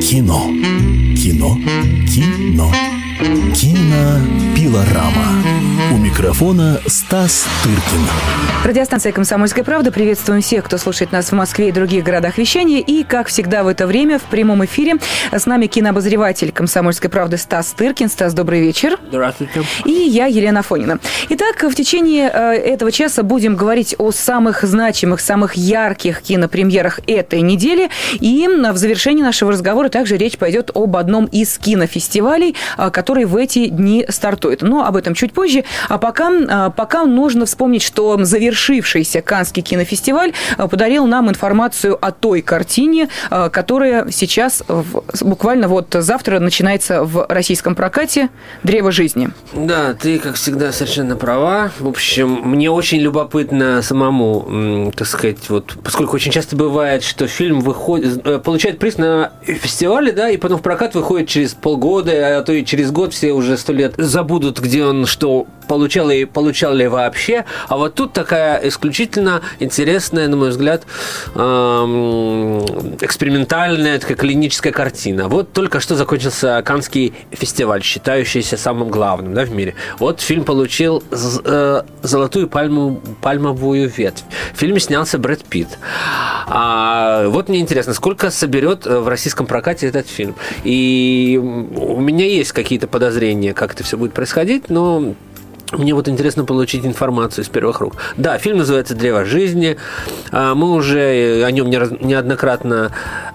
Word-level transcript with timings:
Кино. 0.00 0.50
Кино. 1.14 1.56
Кино. 2.06 2.93
Кинопилорама. 3.24 5.14
У 5.92 5.96
микрофона 5.96 6.80
Стас 6.86 7.46
Тыркин. 7.62 8.06
Радиостанция 8.64 9.12
«Комсомольская 9.12 9.62
правда». 9.62 9.92
Приветствуем 9.92 10.40
всех, 10.40 10.64
кто 10.64 10.78
слушает 10.78 11.12
нас 11.12 11.26
в 11.26 11.32
Москве 11.32 11.68
и 11.68 11.72
других 11.72 12.02
городах 12.02 12.38
вещания. 12.38 12.80
И, 12.80 13.04
как 13.04 13.28
всегда 13.28 13.62
в 13.62 13.68
это 13.68 13.86
время, 13.86 14.18
в 14.18 14.22
прямом 14.22 14.64
эфире 14.64 14.96
с 15.30 15.44
нами 15.44 15.66
кинообозреватель 15.66 16.50
«Комсомольской 16.50 17.10
правды» 17.10 17.36
Стас 17.36 17.74
Тыркин. 17.76 18.08
Стас, 18.08 18.32
добрый 18.32 18.62
вечер. 18.62 18.98
Здравствуйте. 19.08 19.62
И 19.84 19.90
я, 19.90 20.26
Елена 20.26 20.62
Фонина. 20.62 20.98
Итак, 21.28 21.62
в 21.62 21.74
течение 21.74 22.30
э, 22.32 22.54
этого 22.54 22.90
часа 22.90 23.22
будем 23.22 23.54
говорить 23.54 23.94
о 23.98 24.12
самых 24.12 24.64
значимых, 24.64 25.20
самых 25.20 25.54
ярких 25.54 26.22
кинопремьерах 26.22 27.00
этой 27.06 27.42
недели. 27.42 27.90
И 28.14 28.48
в 28.48 28.76
завершении 28.76 29.22
нашего 29.22 29.52
разговора 29.52 29.90
также 29.90 30.16
речь 30.16 30.38
пойдет 30.38 30.70
об 30.74 30.96
одном 30.96 31.26
из 31.26 31.58
кинофестивалей, 31.58 32.56
э, 32.78 32.90
который 33.14 33.26
в 33.26 33.36
эти 33.36 33.68
дни 33.68 34.04
стартует. 34.08 34.62
Но 34.62 34.84
об 34.84 34.96
этом 34.96 35.14
чуть 35.14 35.32
позже. 35.32 35.62
А 35.88 35.98
пока, 35.98 36.32
а, 36.48 36.70
пока 36.70 37.04
нужно 37.04 37.46
вспомнить, 37.46 37.82
что 37.82 38.18
завершившийся 38.20 39.22
Канский 39.22 39.62
кинофестиваль 39.62 40.32
а, 40.56 40.66
подарил 40.66 41.06
нам 41.06 41.30
информацию 41.30 41.96
о 42.04 42.10
той 42.10 42.42
картине, 42.42 43.08
а, 43.30 43.50
которая 43.50 44.10
сейчас 44.10 44.64
буквально 45.20 45.68
вот 45.68 45.94
завтра 45.96 46.40
начинается 46.40 47.04
в 47.04 47.26
российском 47.28 47.76
прокате 47.76 48.30
«Древо 48.64 48.90
жизни». 48.90 49.30
Да, 49.52 49.94
ты, 49.94 50.18
как 50.18 50.34
всегда, 50.34 50.72
совершенно 50.72 51.14
права. 51.14 51.70
В 51.78 51.86
общем, 51.86 52.40
мне 52.44 52.68
очень 52.68 52.98
любопытно 52.98 53.80
самому, 53.82 54.90
так 54.96 55.06
сказать, 55.06 55.48
вот, 55.48 55.76
поскольку 55.84 56.16
очень 56.16 56.32
часто 56.32 56.56
бывает, 56.56 57.04
что 57.04 57.28
фильм 57.28 57.60
выходит, 57.60 58.26
э, 58.26 58.40
получает 58.40 58.80
приз 58.80 58.98
на 58.98 59.30
фестивале, 59.44 60.10
да, 60.10 60.30
и 60.30 60.36
потом 60.36 60.58
в 60.58 60.62
прокат 60.62 60.96
выходит 60.96 61.28
через 61.28 61.54
полгода, 61.54 62.24
а 62.24 62.42
то 62.42 62.52
и 62.52 62.64
через 62.64 62.90
год 62.90 63.03
все 63.12 63.32
уже 63.32 63.56
сто 63.56 63.72
лет 63.72 63.94
забудут, 63.98 64.60
где 64.60 64.84
он 64.84 65.06
что 65.06 65.46
получал 65.66 66.10
и 66.10 66.24
получал 66.24 66.74
ли 66.74 66.86
вообще. 66.86 67.44
А 67.68 67.76
вот 67.76 67.94
тут 67.94 68.12
такая 68.12 68.60
исключительно 68.68 69.42
интересная, 69.60 70.28
на 70.28 70.36
мой 70.36 70.50
взгляд, 70.50 70.84
экспериментальная, 71.34 73.98
такая 73.98 74.16
клиническая 74.16 74.72
картина. 74.72 75.28
Вот 75.28 75.52
только 75.52 75.80
что 75.80 75.94
закончился 75.94 76.62
Канский 76.64 77.12
фестиваль, 77.30 77.82
считающийся 77.82 78.56
самым 78.56 78.88
главным 78.88 79.34
да, 79.34 79.44
в 79.44 79.50
мире. 79.50 79.74
Вот 79.98 80.20
фильм 80.20 80.44
получил 80.44 81.02
э, 81.10 81.82
золотую 82.02 82.48
пальму, 82.48 83.00
пальмовую 83.20 83.88
ветвь. 83.88 84.22
В 84.54 84.58
фильме 84.58 84.80
снялся 84.80 85.18
Брэд 85.18 85.44
Питт. 85.44 85.78
А 86.46 87.28
вот 87.28 87.48
мне 87.48 87.60
интересно, 87.60 87.94
сколько 87.94 88.30
соберет 88.30 88.86
э, 88.86 88.98
в 88.98 89.08
российском 89.08 89.46
прокате 89.46 89.88
этот 89.88 90.08
фильм? 90.08 90.34
И 90.64 91.40
у 91.40 92.00
меня 92.00 92.26
есть 92.26 92.52
какие-то 92.52 92.86
подозрения, 92.86 93.54
как 93.54 93.74
это 93.74 93.84
все 93.84 93.96
будет 93.96 94.12
происходить, 94.12 94.68
но 94.68 95.14
мне 95.72 95.94
вот 95.94 96.08
интересно 96.08 96.44
получить 96.44 96.84
информацию 96.84 97.44
из 97.44 97.48
первых 97.48 97.80
рук. 97.80 97.94
Да, 98.16 98.38
фильм 98.38 98.58
называется 98.58 98.94
«Древо 98.94 99.24
жизни». 99.24 99.76
А, 100.30 100.54
мы 100.54 100.72
уже 100.72 101.42
о 101.44 101.50
нем 101.50 101.70
неоднократно 101.70 102.92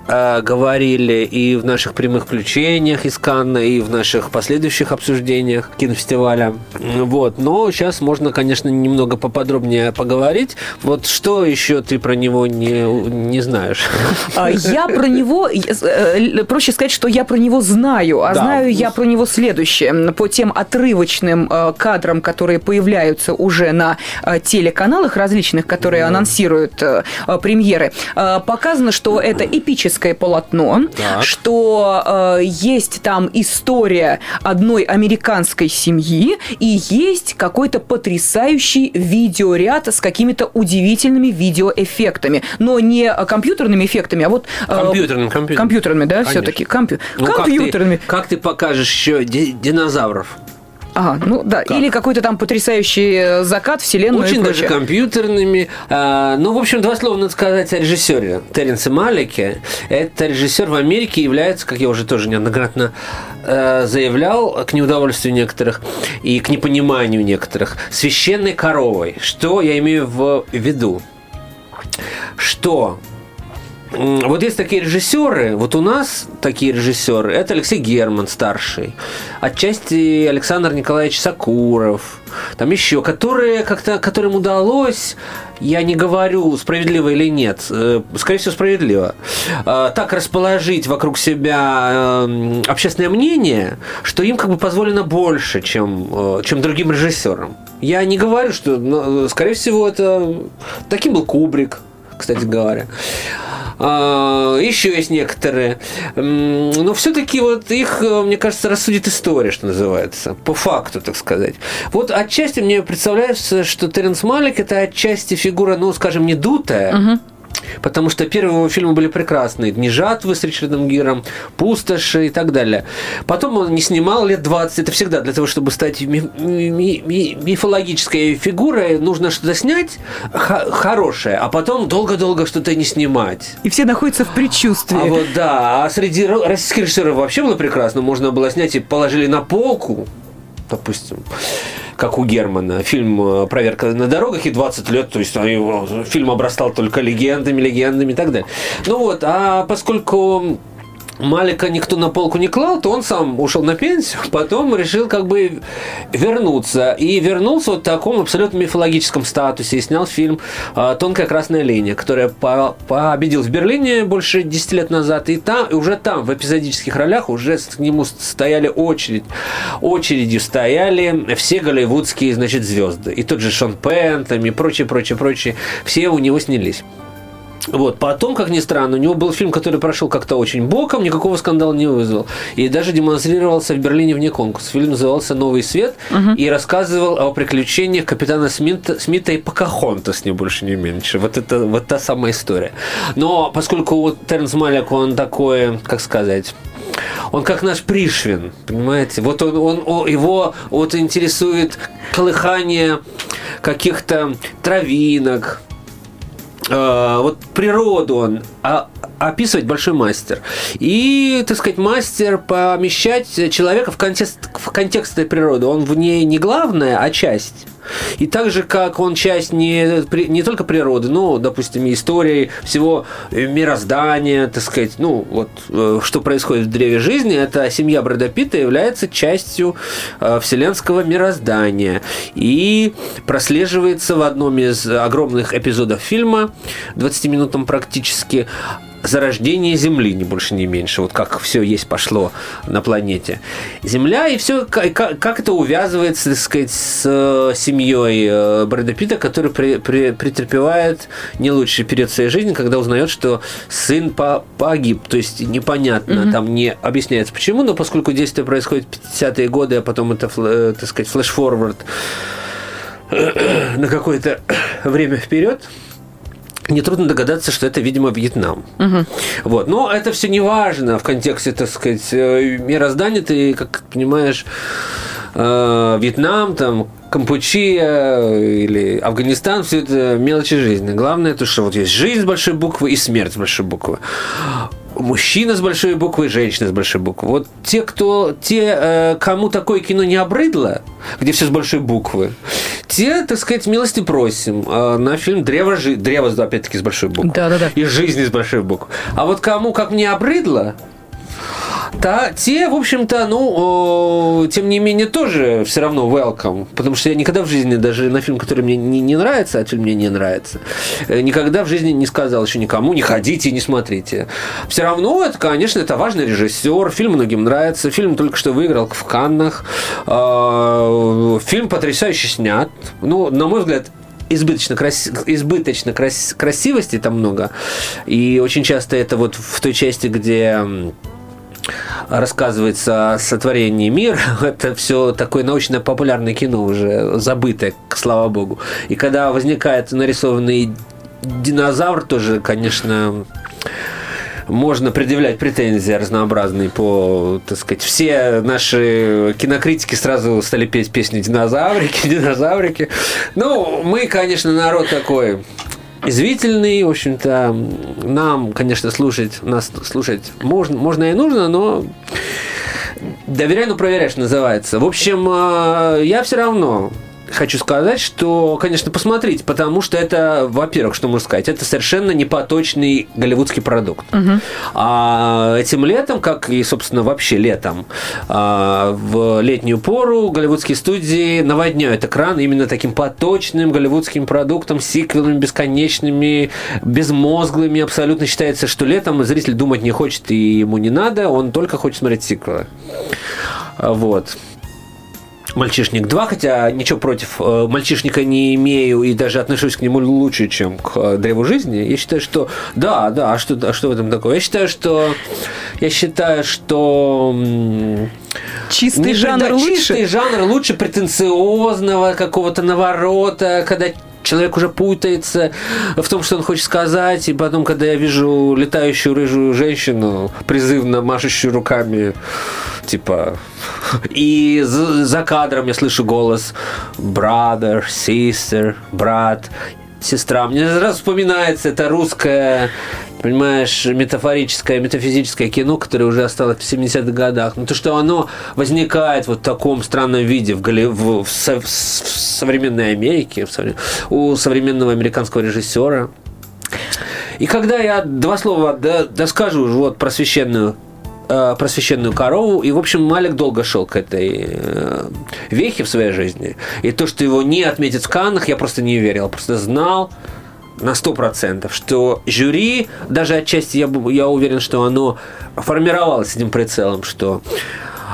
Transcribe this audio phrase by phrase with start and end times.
[0.07, 6.53] а, говорили и в наших прямых включениях из Канна, и в наших последующих обсуждениях кинофестиваля.
[6.73, 7.37] Вот.
[7.37, 10.55] Но сейчас можно, конечно, немного поподробнее поговорить.
[10.81, 13.85] Вот что еще ты про него не, не знаешь?
[14.35, 18.41] А, я про него, э, проще сказать, что я про него знаю, а да.
[18.41, 20.13] знаю я про него следующее.
[20.13, 21.73] По тем отрывочным э,
[22.19, 27.03] кадрам, которые появляются уже на э, телеканалах различных, которые анонсируют э,
[27.41, 31.23] премьеры, э, показано, что это эпическое полотно, так.
[31.23, 41.27] что есть там история одной американской семьи и есть какой-то потрясающий видеоряд с какими-то удивительными
[41.27, 46.99] видеоэффектами, но не компьютерными эффектами, а вот компьютерными, компьютерными, компьютерными да, все-таки компью...
[47.17, 47.97] ну, компьютерными.
[47.97, 50.37] Как ты, как ты покажешь еще динозавров?
[50.99, 51.77] Ага, ну да, как?
[51.77, 54.19] или какой-то там потрясающий э, закат вселенной.
[54.19, 55.69] Очень даже компьютерными.
[55.87, 59.61] А, ну, в общем, два слова надо сказать о режиссере Теренсе Малике.
[59.87, 62.91] Это режиссер в Америке является, как я уже тоже неоднократно
[63.45, 65.79] э, заявлял, к неудовольствию некоторых
[66.21, 69.15] и к непониманию некоторых, священной коровой.
[69.21, 71.01] Что я имею в виду?
[72.35, 72.99] Что
[73.91, 78.93] вот есть такие режиссеры, вот у нас такие режиссеры, это Алексей Герман старший,
[79.41, 82.19] отчасти Александр Николаевич Сакуров,
[82.57, 85.15] там еще, которые как-то, которым удалось,
[85.59, 89.15] я не говорю, справедливо или нет, э, скорее всего, справедливо,
[89.65, 96.43] э, так расположить вокруг себя э, общественное мнение, что им как бы позволено больше, чем,
[96.43, 97.57] чем другим режиссерам.
[97.81, 100.35] Я не говорю, что, скорее всего, это
[100.89, 101.79] таким был Кубрик,
[102.19, 102.87] кстати говоря.
[103.79, 105.79] А, еще есть некоторые.
[106.15, 110.33] Но все-таки вот их, э, мне кажется, рассудит история, что называется.
[110.33, 111.55] По факту, так сказать.
[111.93, 117.19] Вот отчасти мне представляется, что Теренс Малик это отчасти фигура, ну, скажем, не дутая, угу
[117.81, 119.71] Потому что первые его фильмы были прекрасные.
[119.71, 121.23] «Дни жатвы» с Ричардом Гиром,
[121.57, 122.85] «Пустоши» и так далее.
[123.27, 124.79] Потом он не снимал лет 20.
[124.79, 129.99] Это всегда для того, чтобы стать ми- ми- ми- мифологической фигурой, нужно что-то снять
[130.33, 133.55] хорошее, а потом долго-долго что-то не снимать.
[133.63, 134.97] И все находятся в предчувствии.
[135.01, 135.83] А вот да.
[135.85, 138.01] А среди российских режиссеров вообще было прекрасно.
[138.01, 140.07] Можно было снять и положили на полку,
[140.69, 141.17] допустим
[141.99, 142.81] как у Германа.
[142.81, 148.13] Фильм э, «Проверка на дорогах» и 20 лет, то есть фильм обрастал только легендами, легендами
[148.13, 148.47] и так далее.
[148.87, 150.57] Ну вот, а поскольку
[151.19, 155.27] Малика никто на полку не клал, то он сам ушел на пенсию, потом решил как
[155.27, 155.61] бы
[156.13, 156.93] вернуться.
[156.93, 160.39] И вернулся вот в таком абсолютно мифологическом статусе и снял фильм
[160.75, 165.29] а, «Тонкая красная линия», которая победил в Берлине больше 10 лет назад.
[165.29, 169.23] И там, и уже там, в эпизодических ролях, уже к нему стояли очередь.
[169.81, 173.11] Очередью стояли все голливудские, значит, звезды.
[173.11, 175.55] И тот же Шон Пен, там, и прочее, прочее, прочее.
[175.83, 176.83] Все у него снялись.
[177.71, 177.99] Вот.
[177.99, 181.73] Потом, как ни странно, у него был фильм, который прошел как-то очень боком, никакого скандала
[181.73, 182.27] не вызвал.
[182.55, 184.71] И даже демонстрировался в Берлине вне конкурса.
[184.71, 186.31] Фильм назывался «Новый свет» угу.
[186.35, 191.19] и рассказывал о приключениях капитана Смита, Смита и Покахонтас, не больше, не меньше.
[191.19, 192.71] Вот это вот та самая история.
[193.15, 196.53] Но поскольку вот Тернс Малик, он такой, как сказать,
[197.31, 199.21] он как наш Пришвин, понимаете?
[199.21, 201.77] Вот он, он, он его вот интересует
[202.11, 202.99] колыхание
[203.61, 205.61] каких-то травинок,
[206.69, 210.41] вот природу он а, описывать большой мастер.
[210.79, 215.65] И, так сказать, мастер помещать человека в контекст, в контекст этой природы.
[215.65, 217.67] Он в ней не главное, а часть.
[218.17, 224.47] И так же, как он часть не, не только природы, но, допустим, истории всего мироздания,
[224.47, 229.07] так сказать, ну, вот, э, что происходит в древе жизни, это семья Брэда Питта является
[229.07, 229.75] частью
[230.19, 232.01] э, вселенского мироздания.
[232.35, 232.93] И
[233.25, 236.51] прослеживается в одном из огромных эпизодов фильма,
[236.95, 238.47] 20-минутном практически,
[239.03, 241.01] зарождение Земли, не больше, не меньше.
[241.01, 242.31] Вот как все есть пошло
[242.67, 243.41] на планете.
[243.83, 249.17] Земля и все, как, как это увязывается, так сказать, с э, семьей э, Брэда Питта,
[249.17, 251.07] который при, при, претерпевает
[251.39, 255.07] не лучший период своей жизни, когда узнает, что сын по, погиб.
[255.07, 256.31] То есть непонятно, mm-hmm.
[256.31, 260.73] там не объясняется почему, но поскольку действие происходит в 50-е годы, а потом это, э,
[260.79, 261.77] так сказать, флеш-форвард
[263.77, 264.41] на какое-то
[264.83, 265.61] время вперед,
[266.69, 268.63] нетрудно догадаться, что это, видимо, Вьетнам.
[268.79, 269.05] Угу.
[269.45, 269.67] Вот.
[269.67, 273.21] Но это все не важно в контексте, так сказать, э, мироздания.
[273.21, 274.45] Ты, как понимаешь,
[275.33, 280.91] э, Вьетнам, там, Кампучия или Афганистан, все это мелочи жизни.
[280.91, 283.99] Главное то, что вот есть жизнь с большой буквы и смерть с большой буквы
[284.99, 287.29] мужчина с большой буквы женщина с большой буквы.
[287.29, 290.81] Вот те, кто, те, э, кому такое кино не обрыдло,
[291.19, 292.33] где все с большой буквы,
[292.87, 295.95] те, так сказать, милости просим э, на фильм «Древо, жи...
[295.95, 297.31] Древо опять-таки, с большой буквы.
[297.33, 297.71] Да, да, да.
[297.75, 298.87] И «Жизнь» с большой буквы.
[299.15, 300.75] А вот кому, как мне обрыдло,
[302.01, 306.67] Та, те, в общем-то, ну, тем не менее, тоже все равно welcome.
[306.75, 309.65] Потому что я никогда в жизни, даже на фильм, который мне не, не нравится, а
[309.65, 310.59] фильм мне не нравится,
[311.07, 314.27] э, никогда в жизни не сказал еще никому, не ходите, не смотрите.
[314.69, 319.03] Все равно, это, конечно, это важный режиссер, фильм многим нравится, фильм только что выиграл в
[319.03, 319.65] Каннах,
[320.05, 322.69] а, фильм потрясающе снят.
[323.01, 323.87] Ну, на мой взгляд,
[324.29, 325.09] избыточно, крас...
[325.25, 326.33] избыточно крас...
[326.37, 327.51] красивости там много.
[328.05, 330.65] И очень часто это вот в той части, где
[332.09, 338.59] рассказывается о сотворении мира, это все такое научно-популярное кино уже забытое, слава богу.
[338.87, 340.73] И когда возникает нарисованный
[341.21, 343.25] динозавр, тоже, конечно,
[344.49, 352.07] можно предъявлять претензии разнообразные по, так сказать, все наши кинокритики сразу стали петь песни динозаврики,
[352.07, 352.89] динозаврики.
[353.35, 355.43] Ну, мы, конечно, народ такой
[356.05, 357.55] извительный, в общем-то,
[358.03, 361.85] нам, конечно, слушать, нас слушать можно, можно и нужно, но
[363.27, 364.79] доверяй, но проверяешь, называется.
[364.79, 366.91] В общем, э, я все равно
[367.31, 373.07] хочу сказать, что, конечно, посмотрите, потому что это, во-первых, что можно сказать, это совершенно непоточный
[373.15, 374.05] голливудский продукт.
[374.13, 374.39] Угу.
[374.73, 377.85] А этим летом, как и, собственно, вообще летом,
[378.27, 386.51] а, в летнюю пору голливудские студии наводняют экран именно таким поточным голливудским продуктом, сиквелами бесконечными,
[386.81, 387.81] безмозглыми.
[387.81, 391.99] Абсолютно считается, что летом зритель думать не хочет и ему не надо, он только хочет
[391.99, 392.67] смотреть сиквелы.
[393.77, 394.37] Вот.
[395.55, 400.47] Мальчишник 2, хотя ничего против э, мальчишника не имею и даже отношусь к нему лучше,
[400.47, 401.77] чем к э, древу жизни.
[401.77, 404.35] Я считаю, что да, да, а что, а что в этом такое?
[404.35, 405.13] Я считаю, что
[405.79, 407.35] я считаю, что
[408.69, 409.75] чистый не, жанр да, лучше.
[409.75, 413.87] Чистый жанр лучше претенциозного какого-то наворота, когда
[414.23, 415.51] человек уже путается
[415.97, 421.01] в том, что он хочет сказать, и потом, когда я вижу летающую рыжую женщину, призывно
[421.01, 422.13] машущую руками,
[422.89, 423.37] типа...
[424.09, 426.53] И за кадром я слышу голос
[426.97, 429.49] brother, sister, брат
[430.01, 430.47] сестра.
[430.47, 432.69] Мне сразу вспоминается это русское,
[433.21, 437.57] понимаешь, метафорическое, метафизическое кино, которое уже осталось в 70-х годах.
[437.57, 440.85] Но то, что оно возникает вот в таком странном виде в, Голли...
[440.85, 443.77] в, в, в современной Америке, в современ...
[444.09, 446.09] у современного американского режиссера.
[447.39, 450.75] И когда я два слова доскажу вот про священную
[451.29, 452.61] э, просвещенную корову.
[452.61, 455.09] И, в общем, Малик долго шел к этой э,
[455.51, 456.57] вехе в своей жизни.
[456.81, 459.29] И то, что его не отметят в Каннах, я просто не верил.
[459.29, 460.09] просто знал
[460.81, 465.17] на сто процентов, что жюри, даже отчасти я, я уверен, что оно
[465.55, 467.41] формировалось с этим прицелом, что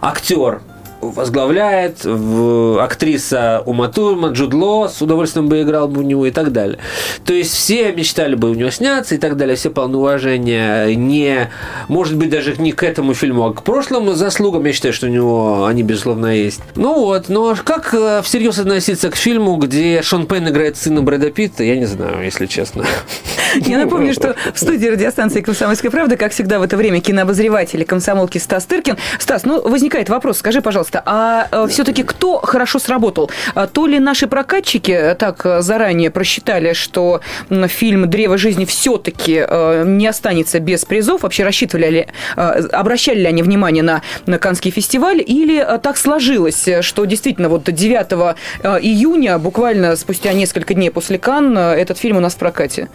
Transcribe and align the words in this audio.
актер 0.01 0.62
возглавляет, 1.01 2.03
в, 2.03 2.83
актриса 2.83 3.63
Ума 3.65 3.87
Турман, 3.87 4.33
Джуд 4.33 4.53
Ло 4.53 4.87
с 4.87 5.01
удовольствием 5.01 5.47
бы 5.47 5.61
играл 5.61 5.87
бы 5.87 6.01
у 6.01 6.03
него 6.03 6.25
и 6.25 6.31
так 6.31 6.51
далее. 6.51 6.79
То 7.25 7.33
есть 7.33 7.53
все 7.53 7.91
мечтали 7.91 8.35
бы 8.35 8.49
у 8.51 8.53
него 8.53 8.69
сняться 8.69 9.15
и 9.15 9.17
так 9.17 9.37
далее, 9.37 9.55
все 9.55 9.69
полны 9.69 9.97
уважения, 9.97 10.93
не, 10.95 11.49
может 11.87 12.15
быть, 12.17 12.29
даже 12.29 12.55
не 12.57 12.71
к 12.71 12.83
этому 12.83 13.13
фильму, 13.13 13.45
а 13.45 13.53
к 13.53 13.63
прошлым 13.63 14.13
заслугам, 14.15 14.65
я 14.65 14.73
считаю, 14.73 14.93
что 14.93 15.07
у 15.07 15.09
него 15.09 15.65
они, 15.65 15.83
безусловно, 15.83 16.27
есть. 16.27 16.61
Ну 16.75 16.99
вот, 16.99 17.29
но 17.29 17.55
как 17.63 17.93
э, 17.93 18.21
всерьез 18.23 18.59
относиться 18.59 19.09
к 19.09 19.15
фильму, 19.15 19.55
где 19.57 20.01
Шон 20.01 20.27
Пен 20.27 20.47
играет 20.49 20.77
сына 20.77 21.01
Брэда 21.01 21.31
Питта, 21.31 21.63
я 21.63 21.77
не 21.77 21.85
знаю, 21.85 22.23
если 22.23 22.45
честно. 22.45 22.85
Я 23.55 23.77
напомню, 23.77 24.13
что 24.13 24.35
в 24.53 24.59
студии 24.59 24.87
радиостанции 24.87 25.41
«Комсомольская 25.41 25.89
правда», 25.89 26.17
как 26.17 26.33
всегда 26.33 26.59
в 26.59 26.63
это 26.63 26.75
время, 26.75 26.99
кинообозреватель 26.99 27.85
комсомолки 27.85 28.37
Стас 28.37 28.65
Тыркин. 28.65 28.97
Стас, 29.19 29.45
ну, 29.45 29.61
возникает 29.61 30.09
вопрос, 30.09 30.39
скажи, 30.39 30.61
пожалуйста, 30.61 30.84
а 30.93 31.47
э, 31.51 31.67
все-таки 31.69 32.03
кто 32.03 32.39
хорошо 32.39 32.79
сработал? 32.79 33.29
А 33.53 33.67
то 33.67 33.87
ли 33.87 33.99
наши 33.99 34.27
прокатчики 34.27 35.15
так 35.17 35.45
заранее 35.59 36.11
просчитали, 36.11 36.73
что 36.73 37.21
фильм 37.67 38.09
«Древо 38.09 38.37
жизни» 38.37 38.65
все-таки 38.65 39.45
э, 39.47 39.83
не 39.85 40.07
останется 40.07 40.59
без 40.59 40.85
призов? 40.85 41.23
Вообще 41.23 41.43
рассчитывали 41.43 41.89
ли, 41.89 42.07
э, 42.35 42.41
обращали 42.71 43.19
ли 43.19 43.25
они 43.25 43.43
внимание 43.43 43.83
на, 43.83 44.01
на 44.25 44.37
Канский 44.37 44.71
фестиваль? 44.71 45.23
Или 45.25 45.65
так 45.81 45.97
сложилось, 45.97 46.67
что 46.81 47.05
действительно 47.05 47.49
вот 47.49 47.63
9 47.63 48.35
июня, 48.81 49.37
буквально 49.37 49.95
спустя 49.95 50.33
несколько 50.33 50.73
дней 50.73 50.91
после 50.91 51.17
Кан, 51.17 51.57
этот 51.57 51.97
фильм 51.97 52.17
у 52.17 52.19
нас 52.19 52.33
в 52.33 52.37
прокате? 52.37 52.89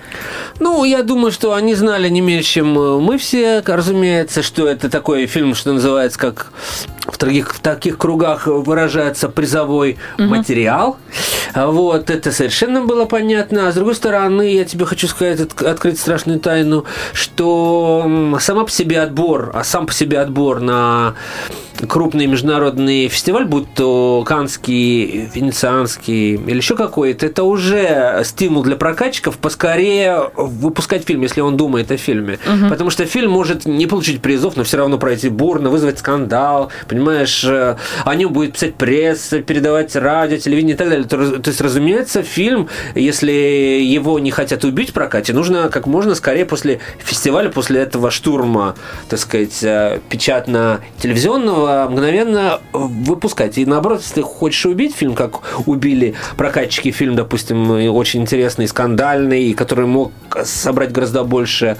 Ну, 0.58 0.84
я 0.84 1.02
думаю, 1.02 1.32
что 1.32 1.54
они 1.54 1.74
знали 1.74 2.08
не 2.08 2.20
меньше, 2.20 2.54
чем 2.54 2.72
мы 2.72 3.18
все, 3.18 3.62
разумеется, 3.64 4.42
что 4.42 4.68
это 4.68 4.90
такой 4.90 5.26
фильм, 5.26 5.54
что 5.54 5.72
называется, 5.72 6.18
как 6.18 6.52
в 7.12 7.18
таких, 7.18 7.54
в 7.54 7.60
таких 7.60 7.98
кругах 7.98 8.46
выражается 8.46 9.28
призовой 9.28 9.98
угу. 10.18 10.28
материал. 10.28 10.96
Вот, 11.54 12.10
это 12.10 12.32
совершенно 12.32 12.82
было 12.82 13.04
понятно. 13.04 13.68
А 13.68 13.72
с 13.72 13.74
другой 13.74 13.94
стороны, 13.94 14.52
я 14.54 14.64
тебе 14.64 14.84
хочу 14.84 15.08
сказать, 15.08 15.40
открыть 15.40 15.98
страшную 15.98 16.40
тайну, 16.40 16.84
что 17.12 18.36
сама 18.40 18.64
по 18.64 18.70
себе 18.70 19.00
отбор, 19.00 19.50
а 19.54 19.64
сам 19.64 19.86
по 19.86 19.92
себе 19.92 20.20
отбор 20.20 20.60
на 20.60 21.14
крупный 21.88 22.26
международный 22.26 23.08
фестиваль, 23.08 23.44
будь 23.44 23.72
то 23.74 24.22
Канский, 24.26 25.30
Венецианский 25.34 26.34
или 26.34 26.56
еще 26.56 26.76
какой-то, 26.76 27.26
это 27.26 27.44
уже 27.44 28.22
стимул 28.24 28.62
для 28.62 28.76
прокатчиков 28.76 29.38
поскорее 29.38 30.30
выпускать 30.36 31.06
фильм, 31.06 31.22
если 31.22 31.40
он 31.40 31.56
думает 31.56 31.90
о 31.90 31.96
фильме. 31.96 32.38
Угу. 32.46 32.68
Потому 32.68 32.90
что 32.90 33.06
фильм 33.06 33.30
может 33.30 33.66
не 33.66 33.86
получить 33.86 34.20
призов, 34.20 34.56
но 34.56 34.64
все 34.64 34.76
равно 34.76 34.98
пройти 34.98 35.28
бурно, 35.28 35.70
вызвать 35.70 35.98
скандал, 35.98 36.70
понимаешь, 36.88 36.99
э, 37.08 37.76
о 38.04 38.14
нем 38.14 38.32
будет 38.32 38.54
писать 38.54 38.74
пресса, 38.74 39.40
передавать 39.40 39.94
радио, 39.96 40.36
телевидение 40.36 40.74
и 40.74 40.78
так 40.78 40.88
далее. 40.88 41.06
То, 41.06 41.50
есть, 41.50 41.60
разумеется, 41.60 42.22
фильм, 42.22 42.68
если 42.94 43.32
его 43.32 44.18
не 44.18 44.30
хотят 44.30 44.64
убить 44.64 44.90
в 44.90 44.92
прокате, 44.92 45.32
нужно 45.32 45.68
как 45.68 45.86
можно 45.86 46.14
скорее 46.14 46.44
после 46.44 46.80
фестиваля, 46.98 47.48
после 47.50 47.80
этого 47.80 48.10
штурма, 48.10 48.74
так 49.08 49.18
сказать, 49.18 49.62
э, 49.62 50.00
печатно-телевизионного 50.08 51.88
мгновенно 51.90 52.60
выпускать. 52.72 53.58
И 53.58 53.66
наоборот, 53.66 54.00
если 54.00 54.16
ты 54.16 54.22
хочешь 54.22 54.66
убить 54.66 54.94
фильм, 54.94 55.14
как 55.14 55.66
убили 55.66 56.14
прокатчики 56.36 56.90
фильм, 56.90 57.16
допустим, 57.16 57.70
очень 57.94 58.22
интересный, 58.22 58.68
скандальный, 58.68 59.52
который 59.54 59.86
мог 59.86 60.12
собрать 60.44 60.92
гораздо 60.92 61.24
больше 61.24 61.76